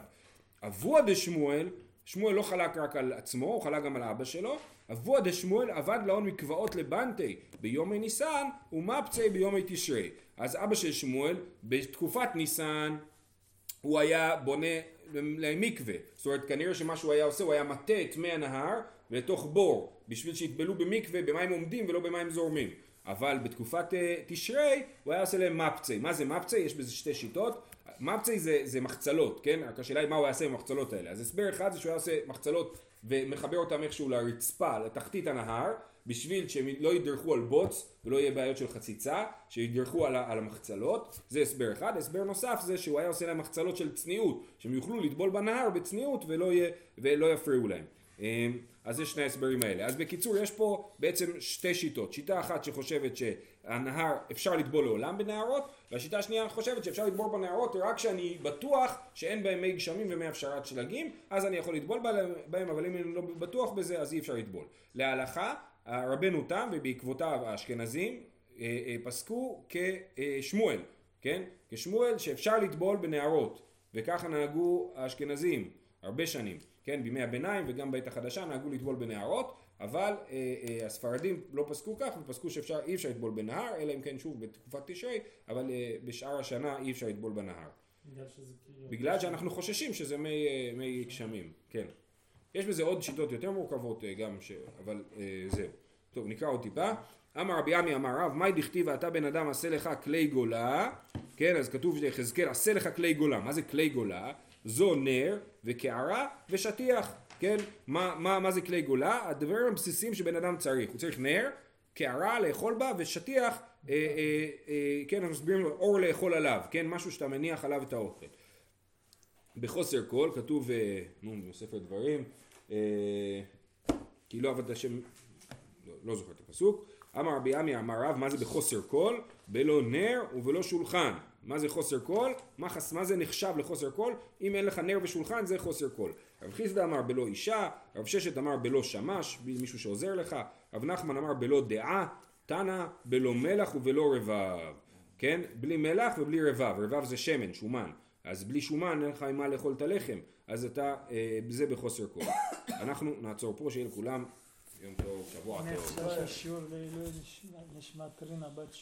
אבוה 0.64 1.02
דשמואל, 1.02 1.70
שמואל 2.08 2.36
לא 2.36 2.42
חלק 2.42 2.78
רק 2.78 2.96
על 2.96 3.14
עצמו, 3.14 3.46
הוא 3.46 3.62
חלק 3.62 3.84
גם 3.84 3.96
על 3.96 4.04
אבא 4.04 4.24
שלו, 4.24 4.58
אבוה 4.92 5.22
דשמואל 5.22 5.72
עבד 5.72 6.00
להון 6.06 6.24
מקוואות 6.24 6.76
לבנטי 6.76 7.36
ביומי 7.62 8.00
ניסן 8.00 8.48
ומפצי 8.74 9.30
ביומי 9.30 9.62
תשרי. 9.68 10.10
אז 10.38 10.56
אבא 10.56 10.76
של 10.76 10.92
שמואל 10.92 11.38
בתקופת 11.64 12.36
ניסן 12.36 12.98
הוא 13.82 14.00
היה 14.00 14.36
בונה 14.36 14.68
למקווה. 15.14 15.94
זאת 16.16 16.26
אומרת, 16.26 16.48
כנראה 16.48 16.74
שמה 16.74 16.98
שהוא 16.98 17.14
היה 17.14 17.26
עושה, 17.26 17.44
הוא 17.44 17.54
היה 17.54 17.64
מטה 17.64 18.02
את 18.02 18.18
מי 18.18 18.32
הנהר 18.32 18.80
לתוך 19.10 19.46
בור, 19.54 19.94
בשביל 20.08 20.36
שיטבלו 20.36 20.76
במקווה 20.76 21.22
במים 21.22 21.52
עומדים 21.52 21.86
ולא 21.90 22.00
במים 22.00 22.30
זורמים. 22.30 22.70
אבל 23.06 23.38
בתקופת 23.44 23.94
אה, 23.94 24.16
תשרי, 24.28 24.84
הוא 25.04 25.14
היה 25.14 25.22
עושה 25.22 25.38
להם 25.38 25.58
מפצי. 25.58 25.98
מה 25.98 26.14
זה 26.14 26.26
מפצי? 26.26 26.58
יש 26.58 26.74
בזה 26.74 26.92
שתי 26.92 27.14
שיטות. 27.14 27.70
מפצי 28.00 28.40
זה, 28.40 28.62
זה 28.64 28.82
מחצלות, 28.82 29.40
כן? 29.44 29.60
רק 29.70 29.80
השאלה 29.80 30.00
היא 30.00 30.10
מה 30.10 30.16
הוא 30.16 30.28
יעשה 30.28 30.46
עם 30.46 30.52
המחצלות 30.52 30.94
האלה. 30.94 31.12
אז 31.12 31.22
הסבר 31.22 31.50
אחד 31.50 31.74
זה 31.74 31.80
שהוא 31.80 31.90
היה 31.90 31.96
עושה 31.96 32.18
מחצלות 32.28 32.78
ומחבר 33.04 33.58
אותם 33.58 33.84
איכשהו 33.84 34.10
לרצפה, 34.10 34.80
לתחתית 34.80 35.28
הנהר, 35.28 35.74
בשביל 36.08 36.48
שהם 36.48 36.68
לא 36.80 36.94
ידרכו 36.94 37.34
על 37.34 37.40
בוץ 37.40 37.94
ולא 38.06 38.18
יהיה 38.18 38.32
בעיות 38.32 38.58
של 38.58 38.68
חציצה, 38.68 39.24
שידרכו 39.50 40.06
על, 40.06 40.16
על 40.16 40.38
המחצלות, 40.38 41.20
זה 41.30 41.42
הסבר 41.42 41.74
אחד. 41.74 41.98
הסבר 41.98 42.24
נוסף 42.24 42.60
זה 42.66 42.78
שהוא 42.78 43.00
היה 43.00 43.08
עושה 43.08 43.28
להם 43.28 43.38
מחצלות 43.38 43.78
של 43.78 43.96
צניעות, 43.96 44.44
שהם 44.58 44.74
יוכלו 44.74 45.00
לטבול 45.00 45.30
בנהר 45.30 45.70
בצניעות 45.70 46.26
ולא, 46.28 46.54
יהיה, 46.54 46.70
ולא 46.98 47.34
יפריעו 47.34 47.68
להם. 47.68 47.86
אז 48.88 49.00
יש 49.00 49.12
שני 49.12 49.24
ההסברים 49.24 49.64
האלה. 49.64 49.86
אז 49.86 49.96
בקיצור 49.96 50.38
יש 50.38 50.52
פה 50.52 50.92
בעצם 51.00 51.26
שתי 51.40 51.74
שיטות. 51.74 52.14
שיטה 52.14 52.40
אחת 52.40 52.64
שחושבת 52.64 53.18
שהנהר 53.18 54.18
אפשר 54.32 54.56
לטבול 54.56 54.86
לעולם 54.86 55.18
בנהרות, 55.18 55.72
והשיטה 55.92 56.18
השנייה 56.18 56.50
חושבת 56.50 56.84
שאפשר 56.84 57.06
לטבול 57.06 57.32
בנהרות 57.32 57.76
רק 57.76 57.96
כשאני 57.96 58.38
בטוח 58.42 58.98
שאין 59.14 59.44
בהם 59.44 59.62
מי 59.62 59.72
גשמים 59.72 60.08
ומי 60.10 60.26
הפשרת 60.26 60.66
שלגים, 60.66 61.12
אז 61.30 61.46
אני 61.46 61.58
יכול 61.58 61.76
לטבול 61.76 62.00
בהם, 62.48 62.70
אבל 62.70 62.86
אם 62.86 62.96
אני 62.96 63.14
לא 63.14 63.22
בטוח 63.22 63.72
בזה 63.72 64.00
אז 64.00 64.14
אי 64.14 64.20
אפשר 64.20 64.34
לטבול. 64.34 64.66
להלכה, 64.96 65.54
רבנו 65.88 66.44
תם 66.48 66.70
ובעקבותיו 66.72 67.40
האשכנזים 67.46 68.24
אה, 68.60 68.80
אה, 68.88 68.96
פסקו 69.04 69.64
כשמואל, 69.70 70.80
כן? 71.22 71.44
כשמואל 71.70 72.18
שאפשר 72.18 72.58
לטבול 72.60 72.98
בנהרות, 72.98 73.62
וככה 73.94 74.28
נהגו 74.28 74.94
האשכנזים 74.96 75.70
הרבה 76.02 76.28
שנים, 76.28 76.58
כן? 76.88 77.04
בימי 77.04 77.22
הביניים 77.22 77.66
וגם 77.68 77.92
בעת 77.92 78.08
החדשה 78.08 78.46
נהגו 78.46 78.70
לטבול 78.70 78.96
בנהרות, 78.96 79.54
אבל 79.80 80.14
אה, 80.30 80.56
אה, 80.64 80.86
הספרדים 80.86 81.42
לא 81.54 81.66
פסקו 81.70 81.98
כך 81.98 82.14
ופסקו 82.22 82.50
שאפשר, 82.50 82.80
אי 82.86 82.96
אפשר 82.96 83.10
לטבול 83.10 83.32
בנהר, 83.32 83.76
אלא 83.78 83.94
אם 83.94 84.02
כן 84.02 84.20
שוב 84.20 84.40
בתקופת 84.40 84.82
תשרי, 84.86 85.20
אבל 85.48 85.72
אה, 85.72 85.96
בשאר 86.06 86.40
השנה 86.40 86.78
אי 86.80 86.92
אפשר 86.92 87.08
לטבול 87.08 87.32
בנהר. 87.32 87.70
בגלל 88.06 88.28
שזה 88.28 88.54
כאילו... 88.66 88.90
בגלל 88.90 89.20
שאנחנו 89.20 89.52
חוששים 89.52 89.94
שזה 89.94 90.18
מי, 90.18 90.48
אה, 90.48 90.72
מי 90.76 91.04
גשמים, 91.04 91.52
כן. 91.70 91.86
יש 92.56 92.66
בזה 92.66 92.84
עוד 92.84 93.02
שיטות 93.02 93.32
יותר 93.32 93.52
מורכבות 93.52 94.04
אה, 94.04 94.14
גם, 94.14 94.42
ש... 94.42 94.52
אבל 94.84 95.04
אה, 95.18 95.46
זהו. 95.48 95.70
טוב, 96.12 96.28
נקרא 96.28 96.48
עוד 96.48 96.64
טיפה. 96.64 96.92
אמר 97.42 97.60
רבי 97.60 97.76
עמי 97.76 97.96
אמר 97.96 98.20
רב, 98.20 98.34
מאי 98.34 98.52
דכתיב 98.52 98.88
ואתה 98.88 99.10
בן 99.10 99.26
אדם 99.26 99.50
עשה 99.50 99.70
לך 99.70 99.90
כלי 100.04 100.28
גולה, 100.28 100.94
כן, 101.36 101.56
אז 101.56 101.70
כתוב 101.70 101.98
ליחזקאל 101.98 102.50
עשה 102.50 102.74
לך 102.74 102.96
כלי 102.96 103.14
גולה, 103.14 103.40
מה 103.40 103.54
זה 103.54 103.62
כלי 103.62 103.90
גולה? 103.90 104.34
זו 104.68 104.96
נר 104.96 105.38
וקערה 105.64 106.28
ושטיח, 106.50 107.16
כן, 107.40 107.58
מה, 107.88 108.16
מה, 108.20 108.40
מה 108.40 108.52
זה 108.52 108.62
כלי 108.62 108.82
גולה? 108.82 109.30
הדברים 109.30 109.68
הבסיסיים 109.68 110.14
שבן 110.14 110.36
אדם 110.36 110.58
צריך, 110.58 110.90
הוא 110.90 110.98
צריך 111.00 111.20
נר, 111.20 111.50
קערה 111.94 112.40
לאכול 112.40 112.74
בה 112.74 112.92
ושטיח, 112.98 113.58
אה, 113.90 113.94
אה, 113.94 114.50
אה, 114.68 115.04
כן, 115.08 115.18
אנחנו 115.18 115.32
מסבירים 115.32 115.64
לו 115.64 115.70
אור 115.70 116.00
לאכול 116.00 116.34
עליו, 116.34 116.62
כן, 116.72 116.88
משהו 116.88 117.12
שאתה 117.12 117.28
מניח 117.28 117.66
עליו 117.66 117.84
את 117.84 117.94
האוכל. 117.94 118.26
בחוסר 119.58 120.06
קול, 120.06 120.32
כתוב, 120.36 120.72
אה, 120.72 121.02
נו, 121.24 121.36
בספר 121.50 121.78
דברים, 121.78 122.24
אה, 122.72 123.42
כי 124.30 124.42
לא 124.42 124.50
עבד 124.50 124.72
השם, 124.72 125.00
לא, 125.88 125.94
לא 126.04 126.16
זוכר 126.16 126.32
את 126.32 126.40
הפסוק, 126.40 126.86
אמר 127.20 127.36
רבי 127.36 127.56
עמי 127.56 127.78
אמר 127.78 128.04
רב, 128.04 128.16
מה 128.16 128.30
זה 128.30 128.38
בחוסר 128.38 128.82
כל? 128.82 129.22
בלא 129.48 129.82
נר 129.82 130.24
ובלא 130.34 130.64
שולחן. 130.64 131.14
מה 131.44 131.60
זה 131.60 131.70
חוסר 131.70 132.00
כל? 132.00 132.34
מה, 132.58 132.68
מה 132.92 133.04
זה 133.06 133.18
נחשב 133.18 133.54
לחוסר 133.58 133.92
כל? 133.92 134.14
אם 134.42 134.56
אין 134.56 134.66
לך 134.66 134.80
נר 134.80 135.00
ושולחן 135.02 135.46
זה 135.46 135.60
חוסר 135.60 135.90
כל. 135.90 136.12
רב 136.42 136.54
חיסדא 136.54 136.84
אמר 136.84 137.02
בלא 137.02 137.28
אישה, 137.28 137.70
רב 137.96 138.06
ששת 138.06 138.38
אמר 138.38 138.58
בלא 138.58 138.84
שמש, 138.84 139.40
מישהו 139.46 139.80
שעוזר 139.80 140.16
לך, 140.16 140.36
רב 140.74 140.86
נחמן 140.86 141.18
אמר 141.18 141.34
בלא 141.34 141.62
דעה, 141.68 142.08
תנא 142.46 142.86
בלא 143.06 143.34
מלח 143.34 143.76
ובלא 143.76 144.14
רבב. 144.16 144.74
כן? 145.18 145.42
בלי 145.56 145.78
מלח 145.78 146.14
ובלי 146.18 146.50
רבב. 146.50 146.76
רבב 146.78 147.04
זה 147.04 147.18
שמן, 147.18 147.54
שומן. 147.54 147.92
אז 148.24 148.44
בלי 148.44 148.62
שומן 148.62 149.04
אין 149.04 149.12
לך 149.12 149.24
עם 149.24 149.38
מה 149.38 149.48
לאכול 149.48 149.74
את 149.74 149.82
הלחם, 149.82 150.18
אז 150.48 150.66
אתה, 150.66 150.96
אה, 151.12 151.40
זה 151.50 151.66
בחוסר 151.66 152.08
כל. 152.08 152.24
אנחנו 152.84 153.14
נעצור 153.22 153.54
פה, 153.58 153.70
שיהיה 153.70 153.88
לכולם 153.88 154.26
יום 154.81 154.95
טוב, 154.95 155.29
שבוע 155.33 155.59
טוב. 155.59 155.67
נחזור 155.69 156.13
לשיעור 156.25 156.61
לעילוי 156.71 157.11
נשמת 157.79 158.23
רינה 158.23 158.49
בת 158.49 158.69